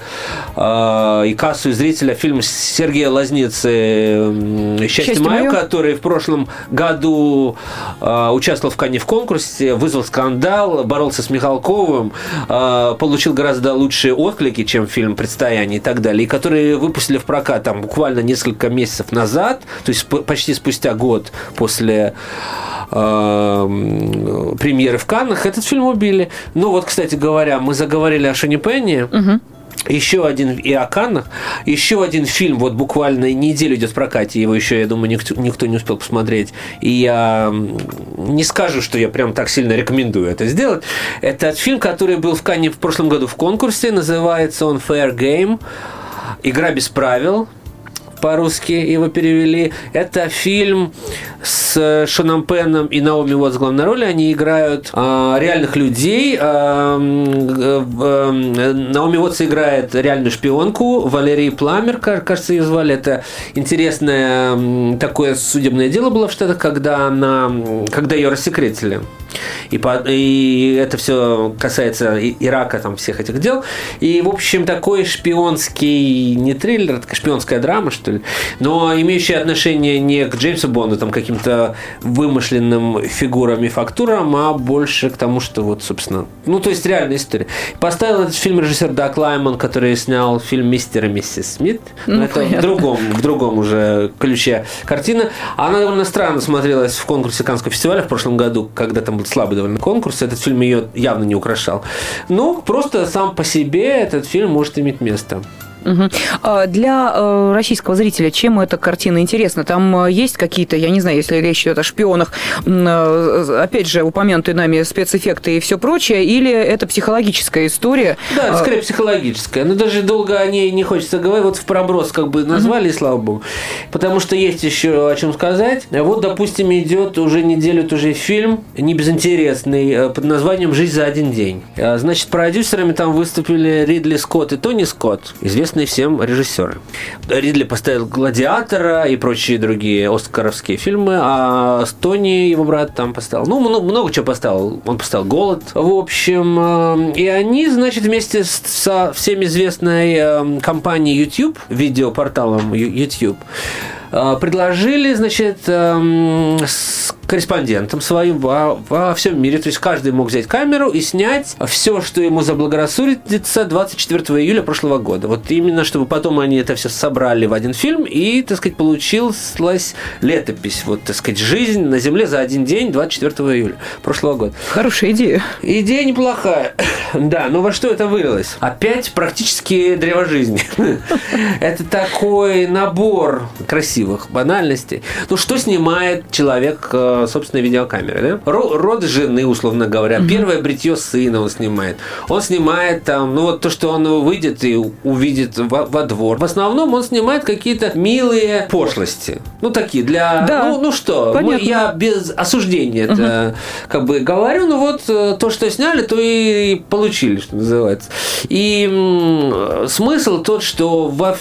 э, 0.55 1.23
и 1.27 1.33
кассу 1.33 1.69
и 1.69 1.71
зрителя, 1.71 2.13
фильм 2.15 2.41
Сергея 2.41 3.09
Лазницы 3.09 4.77
«Счастье, 5.05 5.15
Счастье 5.15 5.29
мое», 5.29 5.49
мое, 5.49 5.51
который 5.51 5.95
в 5.95 6.01
прошлом 6.01 6.47
году 6.69 7.55
э, 7.99 8.29
участвовал 8.31 8.71
в 8.71 8.77
Кане 8.77 8.99
в 8.99 9.05
конкурсе, 9.05 9.73
вызвал 9.73 10.03
скандал, 10.03 10.83
боролся 10.83 11.21
с 11.21 11.29
Михалковым, 11.29 12.13
э, 12.47 12.95
получил 12.99 13.33
гораздо 13.33 13.73
лучшие 13.73 14.13
отклики, 14.13 14.63
чем 14.63 14.87
фильм 14.87 15.15
«Предстояние» 15.15 15.77
и 15.77 15.81
так 15.81 16.01
далее, 16.01 16.23
и 16.23 16.27
которые 16.27 16.77
выпустили 16.77 17.17
в 17.17 17.25
прокат 17.25 17.63
там 17.63 17.81
буквально 17.81 18.19
несколько 18.21 18.69
месяцев 18.69 19.11
назад, 19.11 19.61
то 19.83 19.89
есть 19.89 20.07
почти 20.07 20.53
спустя 20.53 20.93
год 20.93 21.31
после 21.55 22.13
э, 22.91 24.55
премьеры 24.59 24.97
в 24.97 25.05
Каннах 25.05 25.45
этот 25.45 25.63
фильм 25.63 25.85
убили. 25.85 26.29
Ну 26.53 26.71
вот, 26.71 26.85
кстати 26.85 27.15
говоря, 27.15 27.59
мы 27.59 27.73
заговорили 27.73 28.27
о 28.27 28.33
Шоне 28.33 28.57
Пенни. 28.57 29.01
Угу. 29.03 29.39
Еще 29.87 30.25
один 30.25 30.51
и 30.51 30.73
о 30.73 30.85
Каннах, 30.85 31.27
еще 31.65 32.03
один 32.03 32.25
фильм, 32.25 32.59
вот 32.59 32.73
буквально 32.73 33.33
неделю 33.33 33.75
идет 33.75 33.91
в 33.91 33.93
прокате, 33.93 34.41
его 34.41 34.53
еще, 34.53 34.79
я 34.79 34.87
думаю, 34.87 35.09
никто, 35.09 35.35
никто 35.35 35.65
не 35.65 35.77
успел 35.77 35.97
посмотреть. 35.97 36.53
И 36.81 36.89
я 36.89 37.53
не 38.17 38.43
скажу, 38.43 38.81
что 38.81 38.97
я 38.97 39.09
прям 39.09 39.33
так 39.33 39.49
сильно 39.49 39.73
рекомендую 39.73 40.27
это 40.29 40.45
сделать. 40.45 40.83
Это 41.21 41.53
фильм, 41.53 41.79
который 41.79 42.17
был 42.17 42.35
в 42.35 42.43
Канне 42.43 42.69
в 42.69 42.77
прошлом 42.77 43.09
году 43.09 43.27
в 43.27 43.35
конкурсе, 43.35 43.91
называется 43.91 44.65
он 44.65 44.77
Fair 44.77 45.15
Game. 45.15 45.59
Игра 46.43 46.71
без 46.71 46.89
правил 46.89 47.47
по-русски 48.21 48.71
его 48.71 49.07
перевели. 49.07 49.73
Это 49.93 50.29
фильм 50.29 50.93
с 51.43 52.05
Шоном 52.07 52.43
Пеном 52.43 52.87
и 52.87 53.01
Наоми 53.01 53.33
Уотс 53.33 53.55
в 53.55 53.59
главной 53.59 53.83
роли. 53.85 54.05
Они 54.05 54.31
играют 54.31 54.89
а, 54.93 55.37
реальных 55.39 55.75
людей. 55.75 56.37
А, 56.39 56.97
а, 56.99 58.31
Наоми 58.31 59.17
Уотс 59.17 59.41
играет 59.41 59.95
реальную 59.95 60.31
шпионку. 60.31 61.07
Валерий 61.07 61.51
Пламер, 61.51 61.97
кажется, 61.97 62.53
ее 62.53 62.63
звали. 62.63 62.93
Это 62.93 63.23
интересное 63.55 64.97
такое 64.97 65.35
судебное 65.35 65.89
дело 65.89 66.09
было 66.09 66.27
в 66.27 66.31
Штатах, 66.31 66.57
когда, 66.57 67.07
она, 67.07 67.51
когда 67.91 68.15
ее 68.15 68.29
рассекретили. 68.29 69.01
И, 69.69 69.77
по, 69.77 70.03
и 70.07 70.75
это 70.75 70.97
все 70.97 71.55
касается 71.59 72.17
Ирака, 72.19 72.79
там, 72.79 72.95
всех 72.95 73.19
этих 73.19 73.39
дел. 73.39 73.63
И, 73.99 74.21
в 74.21 74.29
общем, 74.29 74.65
такой 74.65 75.05
шпионский, 75.05 76.35
не 76.35 76.53
триллер, 76.53 76.99
такая 76.99 77.15
шпионская 77.15 77.59
драма, 77.59 77.91
что 77.91 78.11
ли, 78.11 78.21
но 78.59 78.93
имеющая 78.99 79.37
отношение 79.37 79.99
не 79.99 80.25
к 80.25 80.35
Джеймсу 80.35 80.67
Бонду, 80.67 80.97
там, 80.97 81.11
каким-то 81.11 81.75
вымышленным 82.01 83.03
фигурам 83.03 83.63
и 83.63 83.69
фактурам, 83.69 84.35
а 84.35 84.53
больше 84.53 85.09
к 85.09 85.17
тому, 85.17 85.39
что 85.39 85.61
вот, 85.61 85.83
собственно, 85.83 86.25
ну, 86.45 86.59
то 86.59 86.69
есть 86.69 86.85
реальная 86.85 87.17
история. 87.17 87.47
Поставил 87.79 88.21
этот 88.21 88.35
фильм 88.35 88.59
режиссер 88.59 88.89
Дак 88.89 89.17
Лайман, 89.17 89.57
который 89.57 89.95
снял 89.95 90.39
фильм 90.39 90.67
«Мистер 90.67 91.05
и 91.05 91.07
миссис 91.07 91.53
Смит». 91.53 91.81
Ну, 92.07 92.17
но 92.17 92.25
это 92.25 92.41
в 92.41 92.61
другом, 92.61 92.97
в 93.13 93.21
другом 93.21 93.57
уже 93.59 94.11
ключе 94.19 94.65
картина. 94.85 95.29
Она 95.57 95.79
довольно 95.79 96.05
странно 96.05 96.41
смотрелась 96.41 96.95
в 96.95 97.05
конкурсе 97.05 97.43
Каннского 97.43 97.71
фестиваля 97.71 98.01
в 98.01 98.07
прошлом 98.07 98.37
году, 98.37 98.69
когда 98.73 99.01
там 99.01 99.20
был 99.21 99.25
слабый 99.27 99.55
довольно 99.55 99.79
конкурс. 99.79 100.21
Этот 100.21 100.39
фильм 100.39 100.61
ее 100.61 100.87
явно 100.93 101.23
не 101.23 101.35
украшал. 101.35 101.83
Но 102.29 102.61
просто 102.61 103.05
сам 103.05 103.35
по 103.35 103.43
себе 103.43 103.87
этот 103.87 104.25
фильм 104.25 104.51
может 104.51 104.77
иметь 104.79 105.01
место. 105.01 105.41
Угу. 105.83 106.09
Для 106.67 107.13
э, 107.15 107.53
российского 107.53 107.95
зрителя 107.95 108.31
чем 108.31 108.59
эта 108.59 108.77
картина 108.77 109.19
интересна? 109.19 109.63
Там 109.63 110.05
э, 110.05 110.11
есть 110.11 110.37
какие-то, 110.37 110.75
я 110.75 110.89
не 110.89 111.01
знаю, 111.01 111.17
если 111.17 111.37
речь 111.37 111.63
идет 111.63 111.79
о 111.79 111.83
шпионах, 111.83 112.31
э, 112.65 113.61
опять 113.61 113.87
же, 113.87 114.03
упомянутые 114.03 114.55
нами 114.55 114.83
спецэффекты 114.83 115.57
и 115.57 115.59
все 115.59 115.77
прочее, 115.77 116.23
или 116.23 116.51
это 116.51 116.87
психологическая 116.87 117.67
история? 117.67 118.17
Да, 118.35 118.57
скорее 118.57 118.81
психологическая. 118.81 119.65
Но 119.65 119.75
даже 119.75 120.01
долго 120.01 120.37
о 120.37 120.45
ней 120.47 120.71
не 120.71 120.83
хочется 120.83 121.17
говорить. 121.17 121.45
Вот 121.45 121.57
в 121.57 121.65
проброс 121.65 122.11
как 122.11 122.29
бы 122.29 122.43
назвали, 122.43 122.89
угу. 122.89 122.97
слава 122.97 123.17
богу. 123.17 123.41
Потому 123.91 124.19
что 124.19 124.35
есть 124.35 124.63
еще 124.63 125.09
о 125.09 125.15
чем 125.15 125.33
сказать. 125.33 125.87
Вот, 125.89 126.21
допустим, 126.21 126.71
идет 126.73 127.17
уже 127.17 127.41
неделю 127.43 127.83
тоже 127.83 128.13
фильм, 128.13 128.63
не 128.77 128.93
безинтересный, 128.93 130.09
под 130.09 130.23
названием 130.23 130.73
«Жизнь 130.73 130.93
за 130.93 131.05
один 131.05 131.31
день». 131.31 131.63
Значит, 131.75 132.27
продюсерами 132.27 132.91
там 132.91 133.13
выступили 133.13 133.85
Ридли 133.87 134.17
Скотт 134.17 134.53
и 134.53 134.57
Тони 134.57 134.83
Скотт, 134.83 135.33
известные 135.41 135.70
известные 135.71 135.85
всем 135.85 136.21
режиссеры. 136.21 136.77
Ридли 137.29 137.63
поставил 137.63 138.05
«Гладиатора» 138.05 139.03
и 139.03 139.15
прочие 139.15 139.57
другие 139.57 140.13
оскаровские 140.13 140.77
фильмы, 140.77 141.17
а 141.19 141.85
Стони, 141.85 142.49
его 142.49 142.63
брат, 142.63 142.93
там 142.95 143.13
поставил. 143.13 143.45
Ну, 143.45 143.59
много, 143.59 143.83
много 143.83 144.11
чего 144.11 144.25
поставил. 144.25 144.81
Он 144.85 144.97
поставил 144.97 145.25
«Голод». 145.25 145.63
В 145.73 145.93
общем, 145.93 146.57
э, 146.59 147.13
и 147.15 147.27
они, 147.27 147.69
значит, 147.69 148.03
вместе 148.03 148.43
со 148.43 149.13
всем 149.13 149.43
известной 149.43 150.15
э, 150.15 150.59
компанией 150.61 151.17
YouTube, 151.17 151.57
видеопорталом 151.69 152.73
YouTube, 152.73 153.37
предложили, 154.11 155.13
значит, 155.13 155.59
с 155.67 157.13
корреспондентом 157.31 158.01
своим 158.01 158.39
во, 158.39 158.75
во 158.89 159.15
всем 159.15 159.41
мире. 159.41 159.57
То 159.57 159.67
есть 159.67 159.79
каждый 159.79 160.11
мог 160.11 160.27
взять 160.27 160.47
камеру 160.47 160.89
и 160.89 160.99
снять 160.99 161.55
все, 161.65 162.01
что 162.01 162.21
ему 162.21 162.41
заблагорассудится 162.41 163.63
24 163.63 164.43
июля 164.43 164.61
прошлого 164.61 164.97
года. 164.97 165.29
Вот 165.29 165.49
именно, 165.49 165.85
чтобы 165.85 166.07
потом 166.07 166.39
они 166.39 166.57
это 166.57 166.75
все 166.75 166.89
собрали 166.89 167.45
в 167.45 167.53
один 167.53 167.73
фильм 167.73 168.03
и, 168.03 168.41
так 168.41 168.57
сказать, 168.57 168.75
получилась 168.75 169.55
летопись. 170.19 170.83
Вот, 170.85 171.03
так 171.03 171.15
сказать, 171.15 171.39
жизнь 171.39 171.83
на 171.83 171.99
Земле 171.99 172.27
за 172.27 172.39
один 172.39 172.65
день 172.65 172.91
24 172.91 173.31
июля 173.57 173.75
прошлого 174.03 174.33
года. 174.33 174.53
Хорошая 174.69 175.11
идея. 175.11 175.41
Идея 175.61 176.03
неплохая. 176.03 176.75
Да, 177.13 177.47
но 177.49 177.61
во 177.61 177.73
что 177.73 177.89
это 177.89 178.07
вылилось? 178.07 178.55
Опять 178.61 179.11
практически 179.11 179.95
древо 179.95 180.23
жизни. 180.23 180.61
Это 181.59 181.83
такой 181.83 182.67
набор 182.67 183.49
красивый 183.67 184.00
красивых 184.01 184.31
банальностей. 184.31 185.01
Ну, 185.29 185.37
что 185.37 185.57
снимает 185.57 186.31
человек, 186.31 186.89
э, 186.93 187.27
собственно, 187.27 187.61
видеокамеры, 187.61 188.39
да? 188.45 188.51
Род 188.51 189.03
жены, 189.03 189.45
условно 189.45 189.87
говоря. 189.87 190.19
Угу. 190.19 190.27
Первое 190.27 190.61
бритье 190.61 190.95
сына 190.95 191.41
он 191.41 191.49
снимает. 191.49 191.97
Он 192.29 192.41
снимает 192.41 193.03
там, 193.03 193.35
ну, 193.35 193.43
вот 193.43 193.61
то, 193.61 193.69
что 193.69 193.89
он 193.89 194.07
выйдет 194.23 194.63
и 194.63 194.75
увидит 195.03 195.57
во, 195.57 195.85
во 195.85 196.03
двор. 196.03 196.37
В 196.37 196.43
основном 196.43 196.93
он 196.93 197.03
снимает 197.03 197.43
какие-то 197.43 197.91
милые 197.97 198.67
пошлости. 198.69 199.41
Ну, 199.61 199.69
такие 199.69 200.03
для... 200.03 200.45
Да. 200.47 200.65
Ну, 200.65 200.81
ну 200.81 200.91
что, 200.91 201.37
мы, 201.41 201.59
я 201.59 201.93
без 201.93 202.31
осуждения 202.35 203.05
это 203.05 203.55
как 203.87 204.05
бы 204.05 204.19
говорю, 204.19 204.67
ну, 204.67 204.79
вот 204.79 205.01
э, 205.07 205.35
то, 205.39 205.49
что 205.49 205.69
сняли, 205.69 206.01
то 206.01 206.15
и 206.19 206.75
получили, 206.75 207.39
что 207.39 207.55
называется. 207.55 208.09
И 208.49 208.89
м- 208.91 209.87
смысл 209.87 210.41
тот, 210.41 210.63
что 210.63 211.07
во 211.07 211.35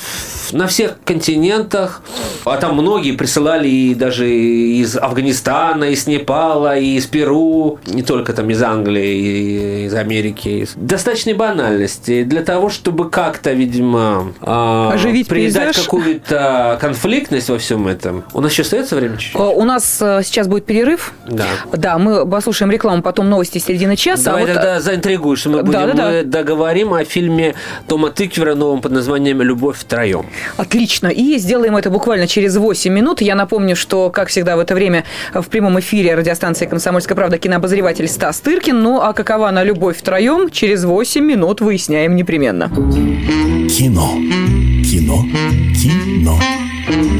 на 0.53 0.67
всех 0.67 0.97
континентах, 1.05 2.03
а 2.51 2.57
там 2.57 2.75
многие 2.75 3.13
присылали 3.13 3.69
и 3.69 3.95
даже 3.95 4.29
из 4.29 4.97
Афганистана, 4.97 5.85
из 5.85 6.07
Непала, 6.07 6.77
и 6.77 6.97
из 6.97 7.07
Перу, 7.07 7.79
не 7.87 8.03
только 8.03 8.33
там 8.33 8.51
из 8.51 8.63
Англии, 8.63 9.15
и 9.15 9.87
из 9.87 9.95
Америки. 9.95 10.67
Достаточной 10.77 11.35
банальности 11.35 12.25
для 12.25 12.43
того, 12.43 12.69
чтобы 12.69 13.11
как-то, 13.11 13.53
видимо, 13.53 14.33
а, 14.41 14.93
оживить 14.93 15.29
придать 15.29 15.77
какую-то 15.77 16.79
конфликтность 16.81 17.49
во 17.49 17.59
всем 17.59 17.87
этом. 17.87 18.25
У 18.33 18.41
нас 18.41 18.53
еще 18.53 18.63
остается 18.63 18.97
время 18.97 19.17
чуть-чуть? 19.17 19.41
У 19.41 19.65
нас 19.65 19.99
э, 20.01 20.23
сейчас 20.25 20.49
будет 20.49 20.65
перерыв. 20.65 21.13
Да. 21.29 21.47
Да, 21.73 21.99
мы 21.99 22.29
послушаем 22.29 22.71
рекламу, 22.73 23.03
потом 23.03 23.29
новости 23.29 23.59
середины 23.59 23.97
часа. 23.97 24.25
Давай 24.25 24.43
а 24.43 24.47
вот... 24.47 24.55
тогда 24.55 24.81
заинтригуешь, 24.81 25.47
мы 25.47 25.63
будем 25.63 25.73
да, 25.73 25.87
да, 25.87 25.93
да. 25.93 26.11
мы 26.11 26.23
договорим 26.25 26.95
о 26.95 27.05
фильме 27.05 27.55
Тома 27.87 28.11
Тыквера 28.11 28.55
новом 28.55 28.81
под 28.81 28.93
названием 28.93 29.43
«Любовь 29.43 29.79
втроем». 29.79 30.27
Отлично. 30.57 31.09
И 31.09 31.39
сделаем 31.39 31.77
это 31.77 31.91
буквально 31.91 32.27
через 32.27 32.40
8 32.49 32.93
минут. 32.93 33.21
Я 33.21 33.35
напомню, 33.35 33.77
что, 33.77 34.11
как 34.11 34.29
всегда, 34.29 34.57
в 34.57 34.61
это 34.61 34.75
время 34.75 35.05
в 35.35 35.49
прямом 35.49 35.79
эфире 35.81 36.15
радиостанции 36.15 36.67
«Комсомольская 36.67 37.17
правда» 37.17 37.39
кинообозреватель 37.39 38.09
Стас 38.09 38.41
Тыркин. 38.41 38.83
Ну, 38.83 39.01
а 39.01 39.13
какова 39.13 39.49
она 39.49 39.65
любовь 39.65 39.99
втроем, 39.99 40.51
через 40.51 40.85
8 40.85 41.25
минут 41.25 41.61
выясняем 41.61 42.17
непременно. 42.17 42.69
Кино. 43.69 44.15
Кино. 44.85 45.25
Кино. 45.75 46.39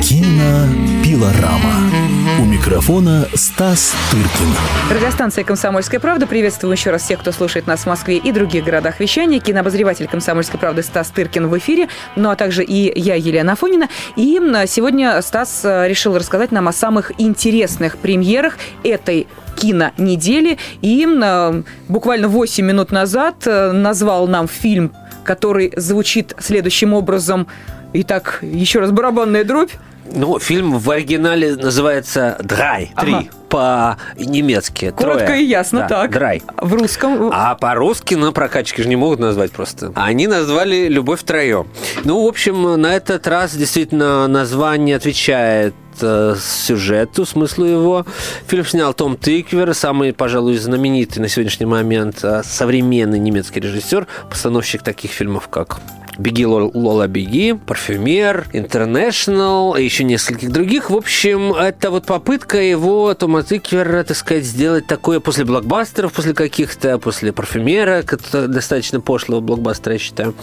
Кинопилорама. 0.03 2.10
У 2.41 2.45
микрофона 2.45 3.29
Стас 3.35 3.95
Тыркин. 4.11 4.55
Радиостанция 4.91 5.45
«Комсомольская 5.45 6.01
правда». 6.01 6.27
Приветствую 6.27 6.73
еще 6.73 6.91
раз 6.91 7.03
всех, 7.03 7.21
кто 7.21 7.33
слушает 7.33 7.67
нас 7.67 7.81
в 7.81 7.87
Москве 7.87 8.17
и 8.17 8.33
других 8.33 8.65
городах 8.65 8.99
вещания. 8.99 9.41
Кинообозреватель 9.41 10.07
«Комсомольской 10.07 10.59
правды» 10.59 10.83
Стас 10.83 11.11
Тыркин 11.11 11.49
в 11.49 11.59
эфире. 11.59 11.89
Ну, 12.17 12.31
а 12.31 12.37
также 12.37 12.65
и 12.65 12.99
я, 12.99 13.15
Елена 13.15 13.53
Афонина. 13.53 13.91
И 14.17 14.41
сегодня 14.69 15.21
Стас 15.21 15.61
э, 15.65 15.87
решил 15.87 16.17
рассказать 16.17 16.51
нам 16.51 16.67
о 16.69 16.73
самых 16.73 17.13
интересных 17.19 17.99
премьерах 17.99 18.57
этой 18.85 19.27
кинонедели. 19.57 20.57
И 20.81 21.07
э, 21.07 21.63
буквально 21.89 22.29
8 22.29 22.65
минут 22.65 22.91
назад 22.91 23.43
э, 23.45 23.73
назвал 23.73 24.27
нам 24.29 24.49
фильм, 24.49 24.93
который 25.25 25.75
звучит 25.77 26.35
следующим 26.39 26.95
образом– 26.95 27.49
Итак, 27.93 28.39
еще 28.43 28.79
раз 28.79 28.93
барабанная 28.93 29.43
дробь. 29.43 29.73
Ну, 30.13 30.39
фильм 30.39 30.79
в 30.79 30.91
оригинале 30.91 31.57
называется 31.57 32.37
«Драй». 32.43 32.93
Три. 32.99 33.15
Ага. 33.15 33.27
По-немецки. 33.51 34.91
Коротко 34.97 35.27
Трое. 35.27 35.43
и 35.43 35.47
ясно, 35.47 35.81
да, 35.81 35.89
так. 35.89 36.13
Драй. 36.13 36.43
В 36.57 36.73
русском... 36.73 37.31
А 37.33 37.57
по-русски 37.57 38.15
на 38.15 38.31
прокачке 38.33 38.85
же 38.85 38.89
не 38.89 38.95
могут 38.97 39.19
назвать 39.19 39.51
просто. 39.51 39.93
Они 39.97 40.29
назвали 40.29 40.87
«Любовь 40.87 41.21
втроем». 41.21 41.67
Ну, 42.05 42.25
в 42.25 42.29
общем, 42.29 42.81
на 42.81 42.95
этот 42.95 43.27
раз 43.27 43.55
действительно 43.55 44.29
название 44.29 44.97
отвечает 44.97 45.75
э, 46.01 46.37
сюжету, 46.41 47.27
смыслу 47.27 47.65
его. 47.65 48.07
Фильм 48.47 48.65
снял 48.65 48.95
Том 48.95 49.17
Тыквер, 49.17 49.75
самый, 49.75 50.13
пожалуй, 50.13 50.57
знаменитый 50.57 51.21
на 51.21 51.29
сегодняшний 51.29 51.67
момент 51.67 52.21
э, 52.23 52.43
современный 52.45 53.19
немецкий 53.19 53.61
режиссер, 53.61 54.07
постановщик 54.29 54.83
таких 54.83 55.11
фильмов, 55.11 55.49
как 55.49 55.81
«Беги, 56.21 56.45
Лола, 56.45 57.07
беги», 57.07 57.55
«Парфюмер», 57.55 58.45
«Интернешнл» 58.53 59.75
и 59.75 59.83
еще 59.83 60.05
нескольких 60.05 60.53
других. 60.53 60.91
В 60.91 60.97
общем, 60.97 61.55
это 61.55 61.91
вот 61.91 62.05
попытка 62.05 62.61
его, 62.61 63.15
Тома 63.15 63.43
Тыквера, 63.43 64.03
так 64.05 64.19
сказать, 64.19 64.45
сделать 64.45 64.87
такое 64.87 65.21
после 65.21 65.47
блокбастеров, 65.47 66.13
после 66.13 66.35
каких-то, 66.35 66.99
после 66.99 67.33
«Парфюмера», 67.33 68.05
достаточно 68.33 69.01
пошлого 69.01 69.41
блокбастера, 69.41 69.95
я 69.95 69.99
считаю. 69.99 70.35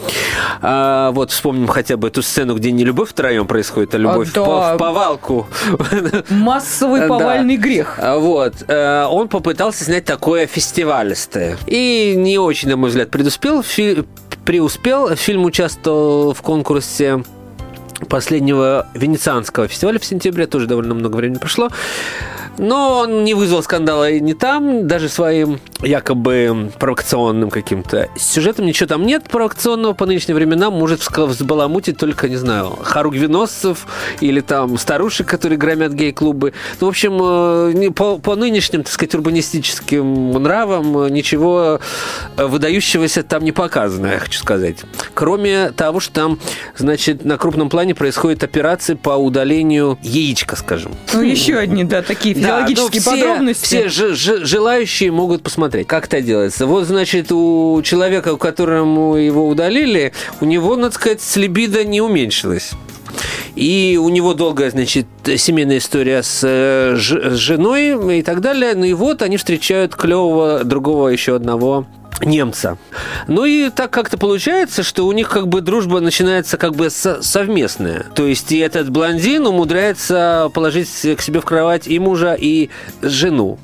А, 0.63 1.11
вот 1.11 1.29
вспомним 1.29 1.67
хотя 1.67 1.95
бы 1.95 2.07
эту 2.07 2.23
сцену, 2.23 2.55
где 2.55 2.71
не 2.71 2.83
любовь 2.83 3.11
втроем 3.11 3.45
происходит, 3.45 3.93
а 3.93 3.99
любовь 3.99 4.29
а, 4.33 4.33
да. 4.33 4.73
в 4.73 4.77
повалку. 4.79 5.47
Массовый 6.31 7.07
повальный 7.07 7.57
грех. 7.57 7.99
А, 7.99 8.17
вот. 8.17 8.55
Э, 8.67 9.05
он 9.05 9.27
попытался 9.27 9.83
снять 9.83 10.05
такое 10.05 10.47
фестивалистое. 10.47 11.55
И 11.67 12.15
не 12.17 12.39
очень, 12.39 12.69
на 12.69 12.77
мой 12.77 12.89
взгляд, 12.89 13.11
предуспел 13.11 13.61
преуспел. 14.47 15.13
Фильм 15.17 15.43
участвовал 15.43 16.33
в 16.33 16.41
конкурсе 16.41 17.21
последнего 18.07 18.87
венецианского 18.93 19.67
фестиваля 19.67 19.99
в 19.99 20.05
сентябре, 20.05 20.47
тоже 20.47 20.67
довольно 20.67 20.93
много 20.93 21.17
времени 21.17 21.37
прошло. 21.37 21.69
Но 22.57 22.99
он 22.99 23.23
не 23.23 23.33
вызвал 23.33 23.61
скандала 23.63 24.09
и 24.09 24.19
не 24.19 24.33
там, 24.33 24.87
даже 24.87 25.09
своим 25.09 25.59
якобы 25.81 26.71
провокационным 26.79 27.49
каким-то 27.49 28.09
сюжетом. 28.17 28.65
Ничего 28.65 28.87
там 28.87 29.05
нет 29.05 29.23
провокационного 29.29 29.93
по 29.93 30.05
нынешним 30.05 30.35
временам. 30.35 30.73
Может 30.73 31.07
взбаламутить 31.15 31.97
только, 31.97 32.29
не 32.29 32.35
знаю, 32.35 32.77
харугвиносцев 32.81 33.85
или 34.21 34.41
там 34.41 34.77
старушек, 34.77 35.27
которые 35.27 35.57
громят 35.57 35.93
гей-клубы. 35.93 36.53
Ну, 36.79 36.87
в 36.87 36.89
общем, 36.89 37.19
э, 37.21 37.91
по, 37.91 38.17
по 38.17 38.35
нынешним, 38.35 38.83
так 38.83 38.91
сказать, 38.91 39.15
урбанистическим 39.15 40.31
нравам 40.31 41.07
ничего 41.13 41.79
выдающегося 42.37 43.23
там 43.23 43.43
не 43.43 43.51
показано, 43.51 44.07
я 44.07 44.19
хочу 44.19 44.39
сказать. 44.39 44.77
Кроме 45.13 45.71
того, 45.71 45.99
что 45.99 46.13
там, 46.13 46.39
значит, 46.75 47.25
на 47.25 47.37
крупном 47.37 47.69
плане 47.69 47.93
происходят 47.95 48.43
операции 48.43 48.95
по 48.95 49.11
удалению 49.11 49.97
яичка, 50.01 50.55
скажем. 50.55 50.93
Ну, 51.13 51.21
еще 51.21 51.57
одни, 51.57 51.83
да, 51.83 52.01
такие 52.01 52.35
физиологические 52.47 53.01
да, 53.01 53.11
все, 53.11 53.25
подробности. 53.25 53.65
Все 53.65 53.89
ж, 53.89 54.15
ж, 54.15 54.45
желающие 54.45 55.11
могут 55.11 55.43
посмотреть, 55.43 55.87
как 55.87 56.05
это 56.05 56.21
делается. 56.21 56.65
Вот, 56.65 56.85
значит, 56.85 57.31
у 57.31 57.81
человека, 57.83 58.33
у 58.33 58.37
которому 58.37 59.15
его 59.15 59.47
удалили, 59.47 60.13
у 60.41 60.45
него, 60.45 60.75
надо 60.75 60.95
сказать, 60.95 61.21
либидо 61.35 61.83
не 61.83 62.01
уменьшилось. 62.01 62.71
И 63.55 63.99
у 63.99 64.09
него 64.09 64.33
долгая, 64.33 64.69
значит, 64.69 65.07
семейная 65.37 65.79
история 65.79 66.21
с, 66.21 66.41
э, 66.43 66.95
с 66.97 67.37
женой 67.37 68.19
и 68.19 68.21
так 68.21 68.41
далее. 68.41 68.75
Ну 68.75 68.85
и 68.85 68.93
вот 68.93 69.21
они 69.21 69.37
встречают 69.37 69.95
клевого 69.95 70.63
другого 70.63 71.07
еще 71.09 71.35
одного 71.35 71.87
немца. 72.25 72.77
Ну 73.27 73.45
и 73.45 73.69
так 73.69 73.91
как-то 73.91 74.17
получается, 74.17 74.83
что 74.83 75.05
у 75.05 75.11
них 75.11 75.29
как 75.29 75.47
бы 75.47 75.61
дружба 75.61 75.99
начинается 75.99 76.57
как 76.57 76.75
бы 76.75 76.89
совместная. 76.89 78.05
То 78.15 78.25
есть 78.25 78.51
и 78.51 78.57
этот 78.57 78.89
блондин 78.89 79.45
умудряется 79.47 80.51
положить 80.53 80.89
к 80.89 81.21
себе 81.21 81.41
в 81.41 81.45
кровать 81.45 81.87
и 81.87 81.99
мужа, 81.99 82.33
и 82.33 82.69
жену. 83.01 83.59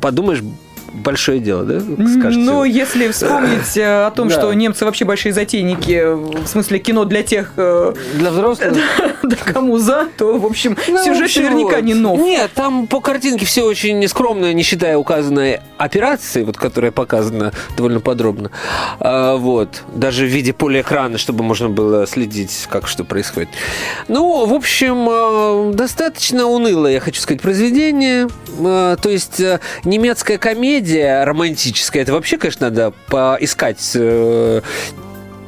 Подумаешь, 0.00 0.42
большое 0.92 1.40
дело, 1.40 1.64
да? 1.64 1.80
Скажете? 1.80 2.38
Ну, 2.38 2.64
если 2.64 3.08
вспомнить 3.08 3.76
э, 3.76 4.06
о 4.06 4.10
том, 4.10 4.28
да. 4.28 4.34
что 4.38 4.52
немцы 4.52 4.84
вообще 4.84 5.04
большие 5.04 5.32
затейники, 5.32 6.14
в 6.14 6.46
смысле 6.46 6.78
кино 6.78 7.04
для 7.04 7.22
тех... 7.22 7.52
Э, 7.56 7.94
для 8.14 8.30
взрослых? 8.30 8.74
Да, 9.22 9.36
кому 9.36 9.76
за, 9.76 10.08
то, 10.16 10.38
в 10.38 10.46
общем, 10.46 10.76
ну, 10.88 11.04
сюжет 11.04 11.36
наверняка 11.36 11.76
вот. 11.76 11.84
не 11.84 11.94
нов. 11.94 12.18
Нет, 12.18 12.50
там 12.54 12.86
по 12.86 13.00
картинке 13.00 13.44
все 13.44 13.64
очень 13.64 13.98
нескромно, 13.98 14.52
не 14.54 14.62
считая 14.62 14.96
указанной 14.96 15.60
операции, 15.76 16.42
вот, 16.42 16.56
которая 16.56 16.90
показана 16.90 17.52
довольно 17.76 18.00
подробно. 18.00 18.50
А, 18.98 19.36
вот. 19.36 19.82
Даже 19.94 20.24
в 20.24 20.28
виде 20.28 20.54
полиэкрана, 20.54 21.18
чтобы 21.18 21.44
можно 21.44 21.68
было 21.68 22.06
следить, 22.06 22.66
как 22.70 22.88
что 22.88 23.04
происходит. 23.04 23.50
Ну, 24.08 24.46
в 24.46 24.54
общем, 24.54 25.06
э, 25.10 25.74
достаточно 25.74 26.46
унылое, 26.46 26.92
я 26.92 27.00
хочу 27.00 27.20
сказать, 27.20 27.42
произведение. 27.42 28.26
То 28.58 28.98
есть 29.04 29.40
немецкая 29.84 30.38
комедия, 30.38 30.79
комедия 30.80 31.24
романтическая, 31.24 32.02
это 32.02 32.12
вообще, 32.12 32.38
конечно, 32.38 32.70
надо 32.70 32.92
поискать 33.08 33.92
э, 33.94 34.62